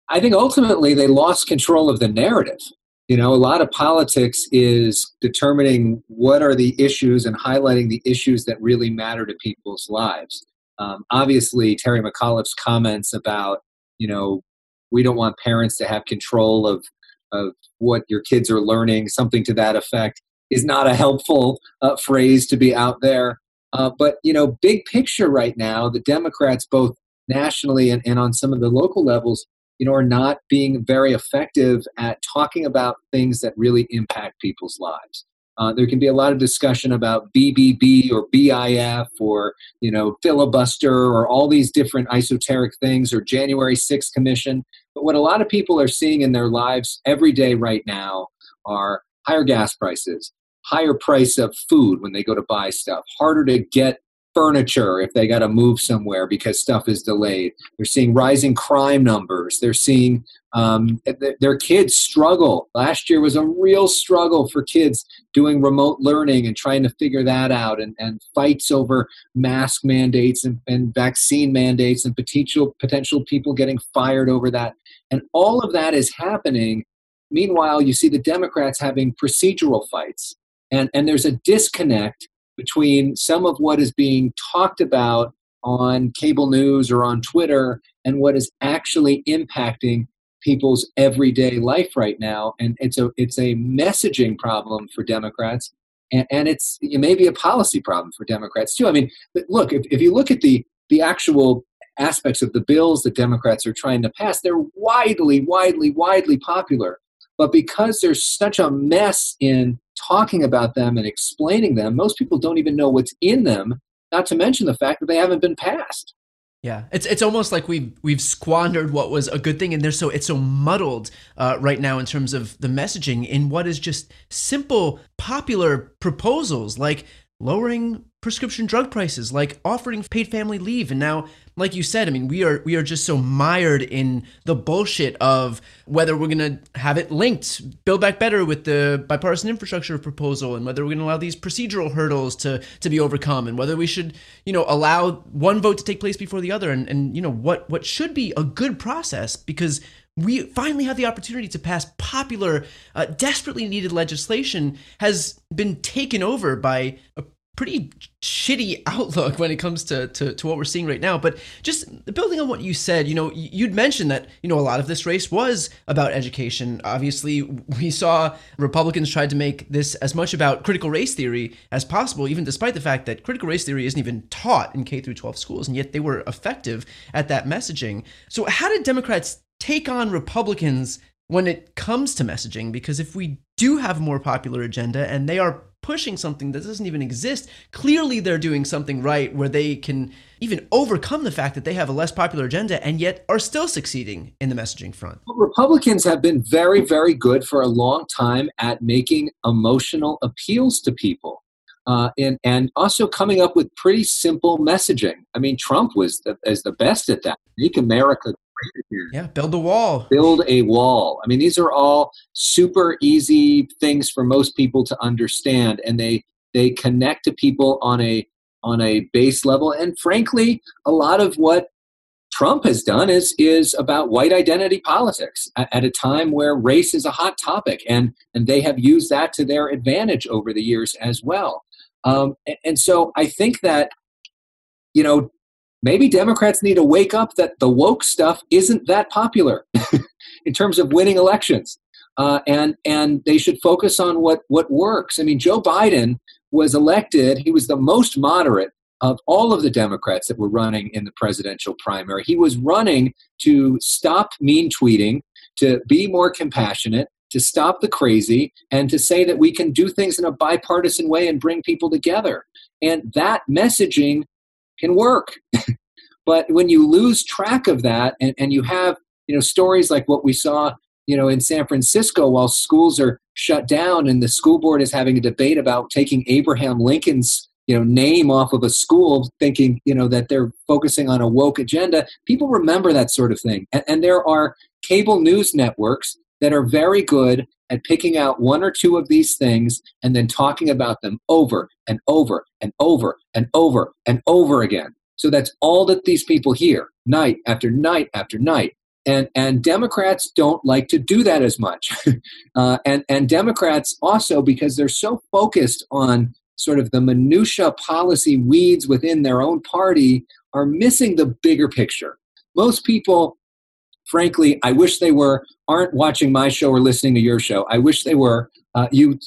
[0.08, 2.60] I think ultimately they lost control of the narrative.
[3.08, 8.02] You know, a lot of politics is determining what are the issues and highlighting the
[8.04, 10.44] issues that really matter to people's lives.
[10.78, 13.58] Um, obviously, Terry McAuliffe's comments about,
[13.98, 14.42] you know,
[14.90, 16.84] we don't want parents to have control of,
[17.32, 21.96] of what your kids are learning, something to that effect, is not a helpful uh,
[21.96, 23.40] phrase to be out there.
[23.72, 26.94] Uh, but, you know, big picture right now, the Democrats, both
[27.28, 29.46] nationally and, and on some of the local levels,
[29.78, 34.78] you know, are not being very effective at talking about things that really impact people's
[34.78, 35.24] lives.
[35.58, 40.16] Uh, there can be a lot of discussion about BBB or BIF or you know
[40.22, 44.64] filibuster or all these different esoteric things or January 6th Commission.
[44.94, 48.28] But what a lot of people are seeing in their lives every day right now
[48.66, 50.32] are higher gas prices,
[50.64, 54.00] higher price of food when they go to buy stuff, harder to get
[54.34, 57.52] furniture if they got to move somewhere because stuff is delayed.
[57.78, 59.60] They're seeing rising crime numbers.
[59.60, 62.68] They're seeing um, th- their kids struggle.
[62.74, 67.24] Last year was a real struggle for kids doing remote learning and trying to figure
[67.24, 73.24] that out, and, and fights over mask mandates and, and vaccine mandates and potential potential
[73.24, 74.74] people getting fired over that.
[75.10, 76.84] And all of that is happening.
[77.30, 80.36] Meanwhile, you see the Democrats having procedural fights.
[80.70, 86.48] And, and there's a disconnect between some of what is being talked about on cable
[86.48, 90.06] news or on Twitter and what is actually impacting
[90.42, 92.54] people's everyday life right now.
[92.60, 95.72] And it's a it's a messaging problem for democrats
[96.12, 98.86] and, and it's it may be a policy problem for democrats too.
[98.86, 99.10] I mean
[99.48, 101.64] look if, if you look at the the actual
[101.98, 107.00] aspects of the bills that democrats are trying to pass they're widely widely widely popular.
[107.38, 112.38] But because there's such a mess in talking about them and explaining them, most people
[112.38, 113.80] don't even know what's in them,
[114.12, 116.14] not to mention the fact that they haven't been passed.
[116.62, 119.98] Yeah, it's it's almost like we've we've squandered what was a good thing, and there's
[119.98, 123.78] so it's so muddled uh, right now in terms of the messaging in what is
[123.78, 127.04] just simple, popular proposals like
[127.38, 132.10] lowering prescription drug prices, like offering paid family leave, and now like you said, I
[132.10, 136.58] mean, we are we are just so mired in the bullshit of whether we're gonna
[136.74, 141.04] have it linked, build back better with the bipartisan infrastructure proposal, and whether we're gonna
[141.04, 144.14] allow these procedural hurdles to to be overcome, and whether we should,
[144.46, 147.30] you know, allow one vote to take place before the other, and and you know
[147.30, 149.82] what what should be a good process because
[150.16, 152.64] we finally have the opportunity to pass popular,
[152.94, 157.24] uh, desperately needed legislation has been taken over by a
[157.56, 157.90] pretty
[158.22, 161.18] shitty outlook when it comes to, to, to what we're seeing right now.
[161.18, 164.60] But just building on what you said, you know, you'd mentioned that, you know, a
[164.60, 166.80] lot of this race was about education.
[166.84, 167.42] Obviously,
[167.78, 172.28] we saw Republicans tried to make this as much about critical race theory as possible,
[172.28, 175.38] even despite the fact that critical race theory isn't even taught in K through 12
[175.38, 178.04] schools, and yet they were effective at that messaging.
[178.28, 180.98] So how did Democrats take on Republicans
[181.28, 182.72] when it comes to messaging?
[182.72, 186.64] Because if we do have a more popular agenda and they are pushing something that
[186.64, 187.46] doesn't even exist.
[187.70, 190.10] Clearly, they're doing something right where they can
[190.40, 193.68] even overcome the fact that they have a less popular agenda and yet are still
[193.68, 195.20] succeeding in the messaging front.
[195.26, 200.90] Republicans have been very, very good for a long time at making emotional appeals to
[200.90, 201.42] people.
[201.86, 205.18] Uh, and and also coming up with pretty simple messaging.
[205.34, 207.38] I mean, Trump was the, is the best at that.
[207.58, 208.32] Make America
[209.12, 210.06] yeah, build a wall.
[210.10, 211.20] Build a wall.
[211.24, 216.24] I mean, these are all super easy things for most people to understand, and they
[216.52, 218.26] they connect to people on a
[218.62, 219.72] on a base level.
[219.72, 221.68] And frankly, a lot of what
[222.32, 227.04] Trump has done is is about white identity politics at, a time where race is
[227.04, 230.96] a hot topic, and and they have used that to their advantage over the years
[231.00, 231.64] as well.
[232.02, 233.90] Um, and, and so I think that
[234.94, 235.30] you know
[235.84, 239.66] maybe Democrats need to wake up that the woke stuff isn't that popular
[240.46, 241.78] in terms of winning elections.
[242.16, 245.18] Uh, and and they should focus on what what works.
[245.18, 246.18] I mean, Joe Biden
[246.52, 248.70] was elected; he was the most moderate
[249.00, 252.22] of all of the Democrats that were running in the presidential primary.
[252.24, 255.22] He was running to stop mean tweeting,
[255.56, 259.88] to be more compassionate, to stop the crazy, and to say that we can do
[259.88, 262.46] things in a bipartisan way and bring people together.
[262.80, 264.22] And that messaging
[264.78, 265.34] can work.
[266.26, 268.96] but when you lose track of that and, and you have
[269.26, 270.72] you know stories like what we saw
[271.06, 274.92] you know in San Francisco while schools are shut down and the school board is
[274.92, 279.80] having a debate about taking Abraham Lincoln's you know name off of a school thinking
[279.84, 283.66] you know that they're focusing on a woke agenda people remember that sort of thing
[283.72, 288.62] and, and there are cable news networks that are very good at picking out one
[288.62, 293.16] or two of these things and then talking about them over and over and over
[293.34, 294.94] and over and over again.
[295.16, 298.76] So that's all that these people hear night after night after night.
[299.06, 301.92] And, and Democrats don't like to do that as much.
[302.56, 308.38] uh, and, and Democrats also, because they're so focused on sort of the minutia policy
[308.38, 310.24] weeds within their own party,
[310.54, 312.18] are missing the bigger picture.
[312.56, 313.36] Most people
[314.14, 317.66] frankly, I wish they were, aren't watching my show or listening to your show.
[317.68, 318.48] I wish they were.
[318.76, 319.18] Uh, you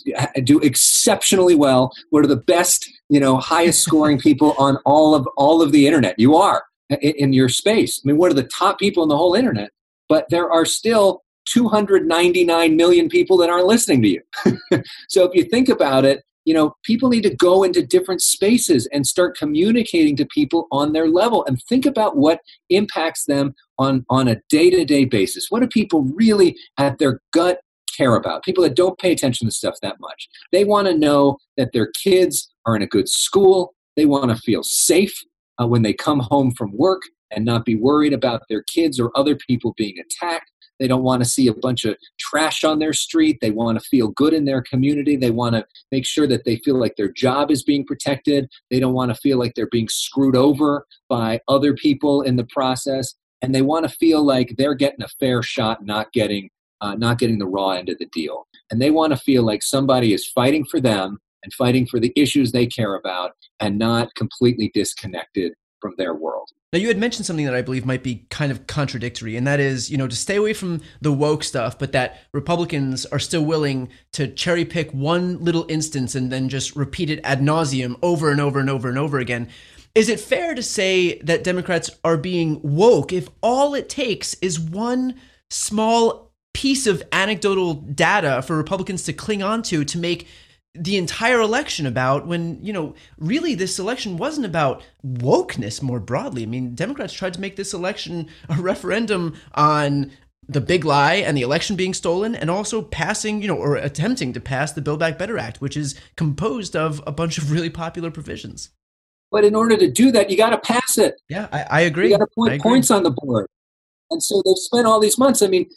[0.45, 1.91] do exceptionally well.
[2.11, 5.88] One of the best, you know, highest scoring people on all of all of the
[5.88, 6.17] internet.
[6.17, 7.99] You are in, in your space.
[7.99, 9.71] I mean, one of the top people in the whole internet.
[10.07, 14.21] But there are still 299 million people that aren't listening to you.
[15.09, 18.87] so if you think about it, you know people need to go into different spaces
[18.93, 22.39] and start communicating to people on their level and think about what
[22.69, 25.47] impacts them on on a day-to-day basis.
[25.49, 27.59] What do people really at their gut
[27.97, 28.43] care about?
[28.43, 30.29] People that don't pay attention to stuff that much.
[30.53, 33.73] They want to know that their kids are in a good school.
[33.97, 35.21] They want to feel safe
[35.61, 39.11] uh, when they come home from work and not be worried about their kids or
[39.15, 40.49] other people being attacked
[40.80, 43.39] they don't want to see a bunch of trash on their street.
[43.41, 45.15] They want to feel good in their community.
[45.15, 48.49] They want to make sure that they feel like their job is being protected.
[48.69, 52.45] They don't want to feel like they're being screwed over by other people in the
[52.45, 53.15] process.
[53.41, 56.49] And they want to feel like they're getting a fair shot, not getting
[56.80, 58.47] uh, not getting the raw end of the deal.
[58.69, 62.13] And they want to feel like somebody is fighting for them and fighting for the
[62.15, 66.51] issues they care about and not completely disconnected from their world.
[66.73, 69.59] Now, you had mentioned something that I believe might be kind of contradictory, and that
[69.59, 73.45] is, you know, to stay away from the woke stuff, but that Republicans are still
[73.45, 78.32] willing to cherry pick one little instance and then just repeat it ad nauseum over
[78.32, 79.47] and over and over and over again.
[79.95, 84.59] Is it fair to say that Democrats are being woke if all it takes is
[84.59, 85.15] one
[85.49, 90.28] small piece of anecdotal data for Republicans to cling on to to make
[90.80, 96.43] the entire election about when, you know, really this election wasn't about wokeness more broadly.
[96.43, 100.11] I mean, Democrats tried to make this election a referendum on
[100.47, 104.34] the big lie and the election being stolen and also passing, you know, or attempting
[104.34, 107.69] to pass the Build Back Better Act, which is composed of a bunch of really
[107.69, 108.69] popular provisions.
[109.30, 111.19] But in order to do that, you got to pass it.
[111.28, 112.11] Yeah, I, I agree.
[112.11, 113.47] You got to put points on the board.
[114.09, 115.41] And so they've spent all these months.
[115.41, 115.69] I mean,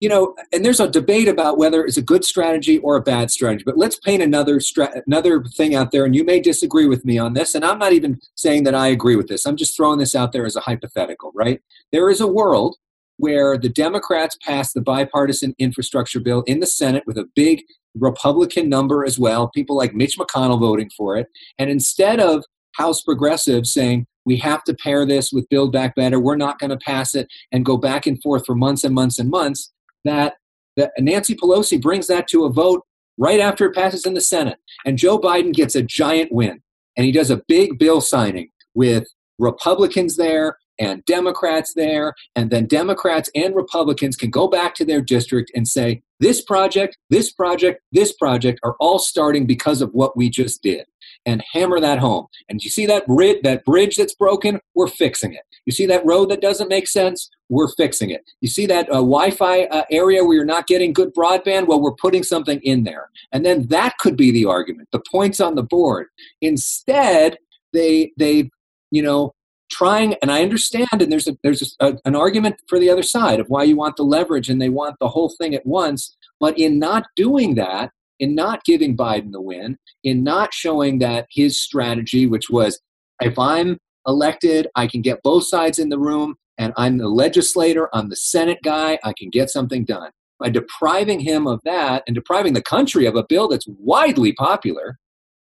[0.00, 3.30] you know, and there's a debate about whether it's a good strategy or a bad
[3.30, 3.64] strategy.
[3.64, 7.18] But let's paint another stra- another thing out there, and you may disagree with me
[7.18, 7.54] on this.
[7.54, 9.44] And I'm not even saying that I agree with this.
[9.44, 11.60] I'm just throwing this out there as a hypothetical, right?
[11.92, 12.76] There is a world
[13.18, 17.62] where the Democrats passed the bipartisan infrastructure bill in the Senate with a big
[17.94, 21.26] Republican number as well, people like Mitch McConnell voting for it.
[21.58, 22.44] And instead of
[22.76, 26.70] House progressives saying, we have to pair this with Build Back Better, we're not going
[26.70, 29.72] to pass it, and go back and forth for months and months and months,
[30.04, 30.34] that,
[30.76, 32.84] that Nancy Pelosi brings that to a vote
[33.18, 34.58] right after it passes in the Senate.
[34.84, 36.62] And Joe Biden gets a giant win.
[36.96, 39.06] And he does a big bill signing with
[39.38, 45.02] Republicans there and Democrats there, and then Democrats and Republicans can go back to their
[45.02, 50.16] district and say, this project, this project, this project are all starting because of what
[50.16, 50.86] we just did,
[51.26, 52.26] and hammer that home.
[52.48, 55.42] And you see that bridge, that bridge that's broken, we're fixing it.
[55.66, 58.22] You see that road that doesn't make sense, we're fixing it.
[58.40, 61.92] You see that uh, Wi-Fi uh, area where you're not getting good broadband, well, we're
[61.92, 65.62] putting something in there, and then that could be the argument, the points on the
[65.62, 66.06] board.
[66.40, 67.38] Instead,
[67.72, 68.50] they they
[68.90, 69.32] you know
[69.70, 73.40] trying and i understand and there's a there's a, an argument for the other side
[73.40, 76.58] of why you want the leverage and they want the whole thing at once but
[76.58, 77.90] in not doing that
[78.20, 82.80] in not giving biden the win in not showing that his strategy which was
[83.20, 87.88] if i'm elected i can get both sides in the room and i'm the legislator
[87.94, 90.10] i'm the senate guy i can get something done.
[90.38, 94.98] By depriving him of that and depriving the country of a bill that's widely popular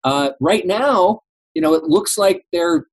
[0.02, 1.20] uh, right now
[1.54, 2.86] you know it looks like they're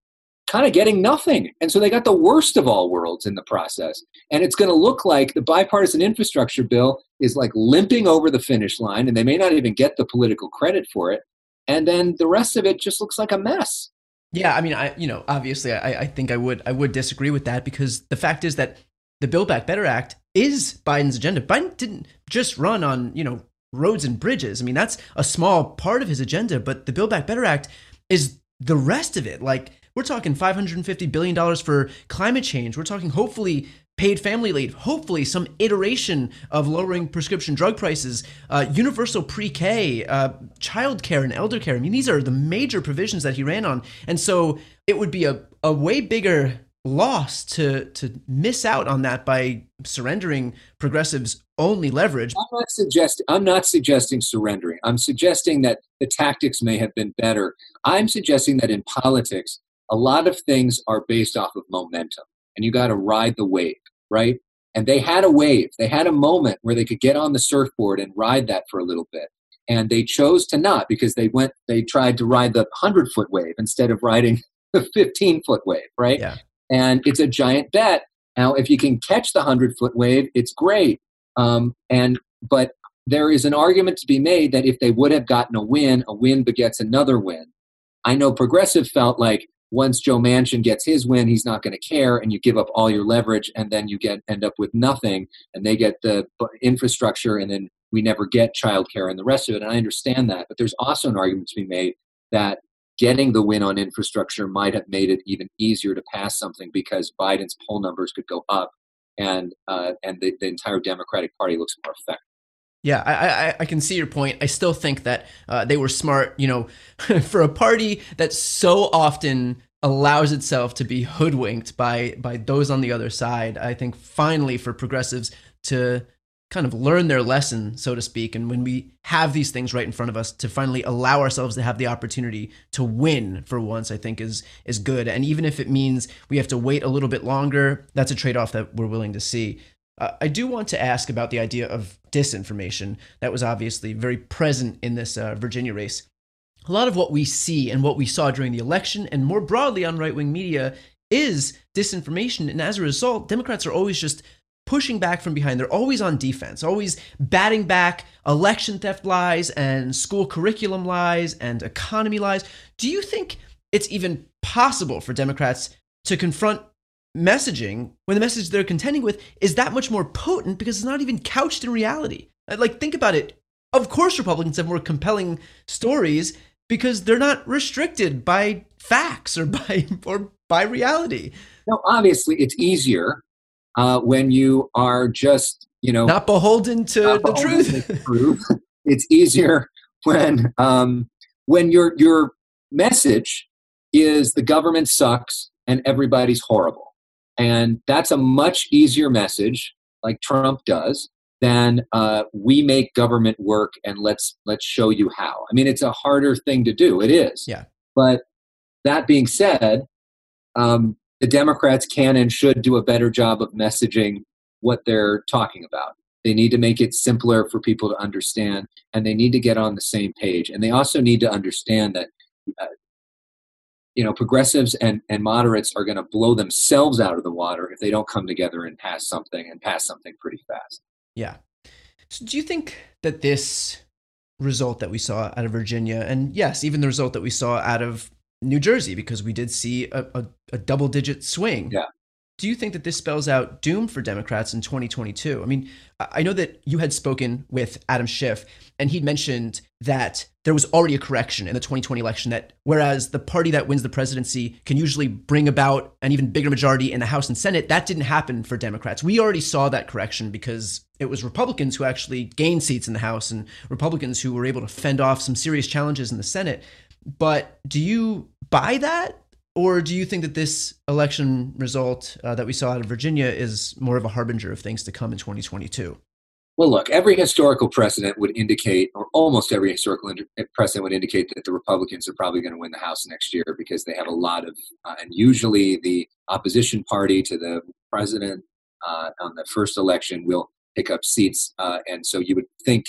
[0.48, 1.52] kind of getting nothing.
[1.62, 4.02] And so they got the worst of all worlds in the process.
[4.32, 8.40] And it's going to look like the bipartisan infrastructure bill is like limping over the
[8.40, 11.22] finish line, and they may not even get the political credit for it.
[11.68, 13.90] And then the rest of it just looks like a mess.
[14.32, 17.32] Yeah, I mean, I you know, obviously, I, I think I would I would disagree
[17.32, 18.78] with that because the fact is that
[19.22, 21.42] the Build Back Better Act is Biden's agenda.
[21.42, 23.42] Biden didn't just run on you know
[23.74, 24.62] roads and bridges.
[24.62, 27.68] I mean, that's a small part of his agenda, but the Build Back Better Act
[28.10, 29.42] is the rest of it.
[29.42, 32.78] Like we're talking $550 billion for climate change.
[32.78, 33.68] We're talking hopefully
[33.98, 40.34] paid family leave, hopefully some iteration of lowering prescription drug prices, uh, universal pre-K, uh,
[40.60, 41.76] child care and elder care.
[41.76, 43.82] I mean, these are the major provisions that he ran on.
[44.06, 49.02] And so it would be a, a way bigger loss to to miss out on
[49.02, 52.34] that by surrendering progressives only leverage.
[52.38, 54.78] I'm not suggesting I'm not suggesting surrendering.
[54.84, 57.56] I'm suggesting that the tactics may have been better.
[57.84, 59.60] I'm suggesting that in politics
[59.90, 62.26] a lot of things are based off of momentum
[62.56, 63.76] and you got to ride the wave,
[64.10, 64.38] right?
[64.76, 65.70] And they had a wave.
[65.80, 68.80] They had a moment where they could get on the surfboard and ride that for
[68.80, 69.30] a little bit.
[69.70, 73.32] And they chose to not because they went, they tried to ride the 100 foot
[73.32, 74.42] wave instead of riding
[74.74, 76.20] the 15 foot wave, right?
[76.20, 76.38] Yeah.
[76.70, 78.04] And it's a giant bet.
[78.38, 81.00] Now, if you can catch the 100 foot wave, it's great.
[81.38, 82.72] Um, and, but
[83.08, 86.04] there is an argument to be made that if they would have gotten a win,
[86.08, 87.46] a win begets another win.
[88.06, 91.80] I know Progressive felt like once Joe Manchin gets his win, he's not going to
[91.80, 94.74] care, and you give up all your leverage, and then you get end up with
[94.74, 96.26] nothing, and they get the
[96.62, 99.62] infrastructure, and then we never get childcare and the rest of it.
[99.62, 101.96] And I understand that, but there's also an argument to be made
[102.32, 102.60] that
[102.98, 107.14] getting the win on infrastructure might have made it even easier to pass something because
[107.20, 108.72] Biden's poll numbers could go up,
[109.18, 112.27] and uh, and the, the entire Democratic Party looks more effective.
[112.88, 114.38] Yeah, I, I, I can see your point.
[114.42, 116.68] I still think that uh, they were smart, you know,
[117.22, 122.80] for a party that so often allows itself to be hoodwinked by by those on
[122.80, 123.58] the other side.
[123.58, 125.32] I think finally for progressives
[125.64, 126.06] to
[126.50, 129.86] kind of learn their lesson, so to speak, and when we have these things right
[129.86, 133.60] in front of us, to finally allow ourselves to have the opportunity to win for
[133.60, 135.10] once, I think is is good.
[135.10, 138.16] And even if it means we have to wait a little bit longer, that's a
[138.16, 139.60] trade off that we're willing to see.
[139.98, 144.18] Uh, I do want to ask about the idea of disinformation that was obviously very
[144.18, 146.08] present in this uh, Virginia race.
[146.68, 149.42] A lot of what we see and what we saw during the election, and more
[149.42, 150.76] broadly on right wing media,
[151.10, 152.50] is disinformation.
[152.50, 154.22] And as a result, Democrats are always just
[154.66, 155.60] pushing back from behind.
[155.60, 161.64] They're always on defense, always batting back election theft lies and school curriculum lies and
[161.64, 162.44] economy lies.
[162.78, 163.38] Do you think
[163.72, 166.62] it's even possible for Democrats to confront
[167.18, 171.02] messaging when the message they're contending with is that much more potent because it's not
[171.02, 172.28] even couched in reality.
[172.48, 173.42] Uh, like, think about it.
[173.74, 176.38] Of course, Republicans have more compelling stories
[176.70, 181.32] because they're not restricted by facts or by or by reality.
[181.68, 183.24] Now, obviously, it's easier
[183.78, 187.88] uh, when you are just you know not beholden to not the beholden truth.
[187.88, 188.46] To truth.
[188.86, 189.70] it's easier
[190.04, 191.10] when um,
[191.46, 192.32] when your your
[192.72, 193.48] message
[193.94, 196.87] is the government sucks and everybody's horrible
[197.38, 201.10] and that's a much easier message, like Trump does,
[201.42, 205.46] than uh, we make government work and let's let's show you how.
[205.50, 207.02] I mean, it's a harder thing to do.
[207.02, 207.46] It is.
[207.48, 207.66] Yeah.
[207.96, 208.22] But
[208.84, 209.86] that being said,
[210.56, 214.24] um, the Democrats can and should do a better job of messaging
[214.62, 215.94] what they're talking about.
[216.24, 219.58] They need to make it simpler for people to understand, and they need to get
[219.58, 220.50] on the same page.
[220.50, 222.10] And they also need to understand that,
[222.60, 222.66] uh,
[223.98, 227.72] you know, progressives and, and moderates are going to blow themselves out of the water
[227.72, 230.84] if they don't come together and pass something and pass something pretty fast.
[231.16, 231.38] Yeah.
[232.12, 233.82] So do you think that this
[234.40, 237.58] result that we saw out of Virginia, and yes, even the result that we saw
[237.58, 238.12] out of
[238.44, 241.72] New Jersey, because we did see a, a, a double digit swing.
[241.72, 241.86] Yeah
[242.38, 245.42] do you think that this spells out doom for Democrats in 2022?
[245.42, 245.70] I mean,
[246.00, 248.46] I know that you had spoken with Adam Schiff,
[248.78, 252.30] and he'd mentioned that there was already a correction in the 2020 election.
[252.30, 256.52] That whereas the party that wins the presidency can usually bring about an even bigger
[256.52, 259.04] majority in the House and Senate, that didn't happen for Democrats.
[259.04, 263.00] We already saw that correction because it was Republicans who actually gained seats in the
[263.00, 266.64] House and Republicans who were able to fend off some serious challenges in the Senate.
[267.18, 269.24] But do you buy that?
[269.58, 273.26] Or do you think that this election result uh, that we saw out of Virginia
[273.26, 275.98] is more of a harbinger of things to come in 2022?
[276.58, 280.14] Well, look, every historical precedent would indicate, or almost every historical
[280.54, 283.56] precedent would indicate that the Republicans are probably going to win the House next year
[283.58, 284.56] because they have a lot of,
[284.86, 288.44] uh, and usually the opposition party to the president
[288.88, 291.56] uh, on the first election will pick up seats.
[291.58, 292.86] Uh, and so you would think,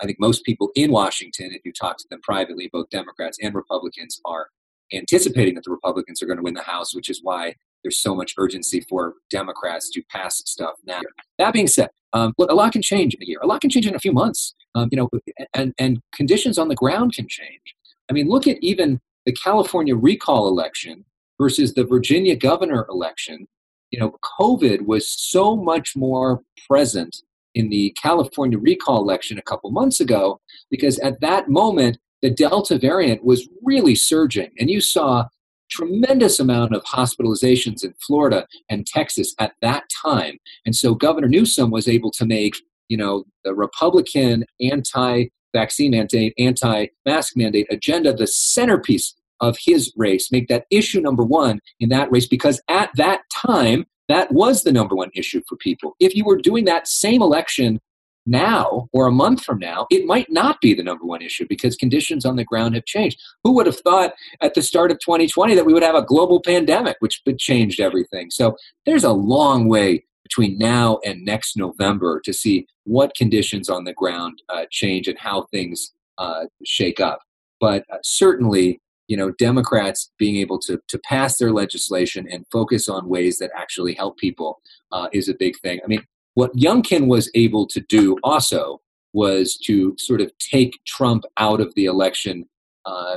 [0.00, 3.54] I think most people in Washington, if you talk to them privately, both Democrats and
[3.54, 4.48] Republicans, are
[4.92, 8.14] anticipating that the Republicans are going to win the House, which is why there's so
[8.14, 11.00] much urgency for Democrats to pass stuff now.
[11.38, 13.38] That being said, um, look, a lot can change in a year.
[13.42, 14.54] A lot can change in a few months.
[14.74, 15.08] Um, you know,
[15.54, 17.74] and and conditions on the ground can change.
[18.10, 21.04] I mean, look at even the California recall election
[21.40, 23.46] versus the Virginia governor election.
[23.90, 27.16] You know, COVID was so much more present
[27.54, 32.76] in the California recall election a couple months ago because at that moment the Delta
[32.76, 35.28] variant was really surging, and you saw
[35.70, 40.38] tremendous amount of hospitalizations in Florida and Texas at that time.
[40.64, 42.56] And so Governor Newsom was able to make,
[42.88, 50.48] you know, the Republican anti-vaccine mandate, anti-mask mandate agenda the centerpiece of his race, make
[50.48, 54.96] that issue number one in that race, because at that time, that was the number
[54.96, 55.94] one issue for people.
[56.00, 57.80] If you were doing that same election
[58.26, 61.76] now or a month from now, it might not be the number one issue because
[61.76, 63.20] conditions on the ground have changed.
[63.44, 66.40] Who would have thought at the start of 2020 that we would have a global
[66.40, 68.30] pandemic, which changed everything?
[68.30, 73.84] So there's a long way between now and next November to see what conditions on
[73.84, 77.20] the ground uh, change and how things uh, shake up.
[77.60, 82.88] But uh, certainly, you know, Democrats being able to to pass their legislation and focus
[82.88, 84.60] on ways that actually help people
[84.90, 85.78] uh, is a big thing.
[85.84, 86.04] I mean,
[86.36, 88.82] what Youngkin was able to do also
[89.14, 92.46] was to sort of take Trump out of the election
[92.84, 93.16] uh,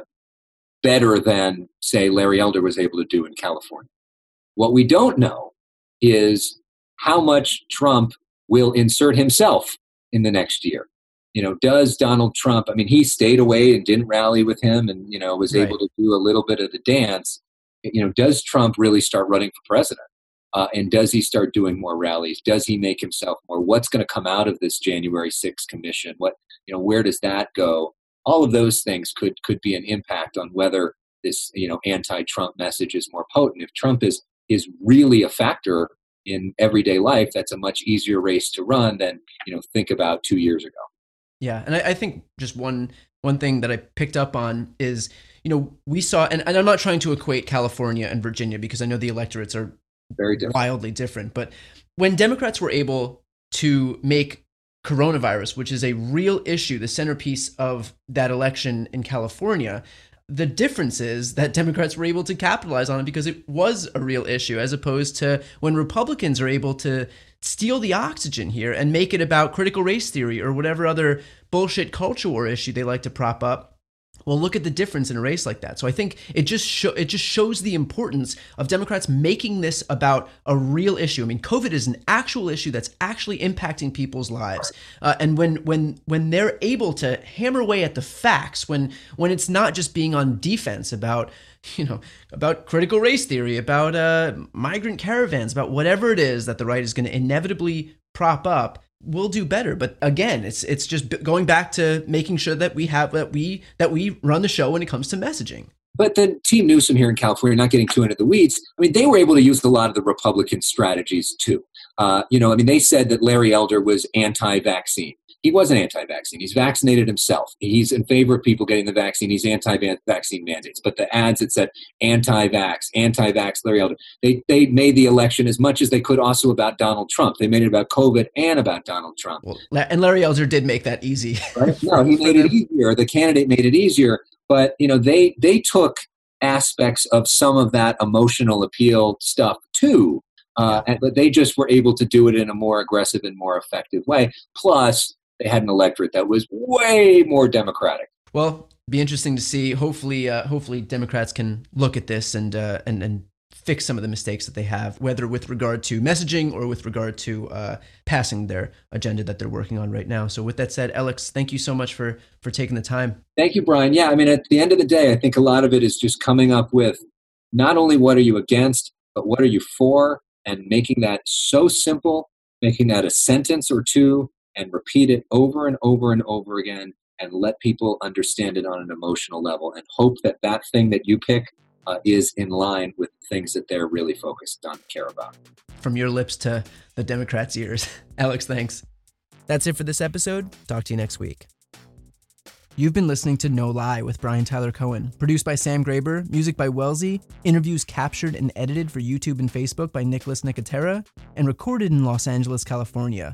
[0.82, 3.90] better than, say, Larry Elder was able to do in California.
[4.56, 5.52] What we don't know
[6.02, 6.62] is
[6.96, 8.14] how much Trump
[8.48, 9.78] will insert himself
[10.14, 10.88] in the next year.
[11.34, 14.88] You know, does Donald Trump, I mean, he stayed away and didn't rally with him
[14.88, 15.68] and, you know, was right.
[15.68, 17.42] able to do a little bit of the dance.
[17.84, 20.08] You know, does Trump really start running for president?
[20.54, 22.42] Uh, and does he start doing more rallies?
[22.42, 23.60] Does he make himself more?
[23.60, 26.16] What's going to come out of this January 6th commission?
[26.18, 26.34] What
[26.66, 27.94] you know, where does that go?
[28.26, 32.58] All of those things could could be an impact on whether this you know anti-Trump
[32.58, 33.64] message is more potent.
[33.64, 35.90] If Trump is is really a factor
[36.26, 40.24] in everyday life, that's a much easier race to run than you know think about
[40.24, 40.80] two years ago.
[41.40, 42.92] Yeah, and I, I think just one
[43.22, 45.10] one thing that I picked up on is
[45.44, 48.82] you know we saw and, and i'm not trying to equate california and virginia because
[48.82, 49.72] i know the electorates are
[50.12, 50.56] very different.
[50.56, 51.34] wildly different.
[51.34, 51.52] But
[51.96, 54.46] when Democrats were able to make
[54.86, 59.84] coronavirus, which is a real issue, the centerpiece of that election in California,
[60.28, 64.00] the difference is that Democrats were able to capitalize on it because it was a
[64.00, 67.08] real issue, as opposed to when Republicans are able to
[67.42, 71.92] steal the oxygen here and make it about critical race theory or whatever other bullshit
[71.92, 73.79] culture war issue they like to prop up
[74.30, 75.80] well, look at the difference in a race like that.
[75.80, 80.30] So I think it just it just shows the importance of Democrats making this about
[80.46, 81.24] a real issue.
[81.24, 84.72] I mean, COVID is an actual issue that's actually impacting people's lives,
[85.02, 89.32] uh, and when when when they're able to hammer away at the facts, when when
[89.32, 91.32] it's not just being on defense about
[91.76, 92.00] you know
[92.32, 96.84] about critical race theory, about uh, migrant caravans, about whatever it is that the right
[96.84, 101.46] is going to inevitably prop up we'll do better but again it's it's just going
[101.46, 104.82] back to making sure that we have that we that we run the show when
[104.82, 105.68] it comes to messaging
[106.00, 108.94] but then Team Newsom here in California, not getting too into the weeds, I mean,
[108.94, 111.62] they were able to use a lot of the Republican strategies too.
[111.98, 115.16] Uh, you know, I mean, they said that Larry Elder was anti-vaccine.
[115.42, 116.40] He wasn't anti-vaccine.
[116.40, 117.56] He's vaccinated himself.
[117.60, 119.30] He's in favor of people getting the vaccine.
[119.30, 120.82] He's anti-vaccine mandates.
[120.84, 121.70] But the ads that said
[122.02, 126.52] anti-vax, anti-vax Larry Elder, they, they made the election as much as they could also
[126.52, 127.38] about Donald Trump.
[127.38, 129.46] They made it about COVID and about Donald Trump.
[129.46, 131.38] Well, and Larry Elder did make that easy.
[131.56, 131.82] right?
[131.84, 132.94] No, he made it easier.
[132.94, 134.20] The candidate made it easier.
[134.50, 136.00] But, you know, they, they took
[136.42, 140.22] aspects of some of that emotional appeal stuff too.
[140.58, 143.38] Uh, and, but they just were able to do it in a more aggressive and
[143.38, 144.32] more effective way.
[144.58, 148.10] Plus, they had an electorate that was way more democratic.
[148.34, 149.72] Well, be interesting to see.
[149.72, 153.24] Hopefully, uh, hopefully Democrats can look at this and uh, and and
[153.54, 156.86] fix some of the mistakes that they have, whether with regard to messaging or with
[156.86, 160.28] regard to uh, passing their agenda that they're working on right now.
[160.28, 163.24] So, with that said, Alex, thank you so much for for taking the time.
[163.38, 163.94] Thank you, Brian.
[163.94, 165.84] Yeah, I mean, at the end of the day, I think a lot of it
[165.84, 166.98] is just coming up with
[167.54, 171.68] not only what are you against, but what are you for, and making that so
[171.68, 172.30] simple,
[172.62, 176.94] making that a sentence or two, and repeat it over and over and over again
[177.20, 181.06] and let people understand it on an emotional level and hope that that thing that
[181.06, 181.54] you pick
[181.88, 185.36] uh, is in line with things that they're really focused on care about.
[185.82, 186.64] From your lips to
[186.96, 187.88] the Democrats' ears.
[188.18, 188.86] Alex, thanks.
[189.48, 190.50] That's it for this episode.
[190.68, 191.48] Talk to you next week.
[192.76, 196.56] You've been listening to No Lie with Brian Tyler Cohen, produced by Sam Graber, music
[196.56, 201.92] by Wellesley, interviews captured and edited for YouTube and Facebook by Nicholas Nicotera, and recorded
[201.92, 203.34] in Los Angeles, California.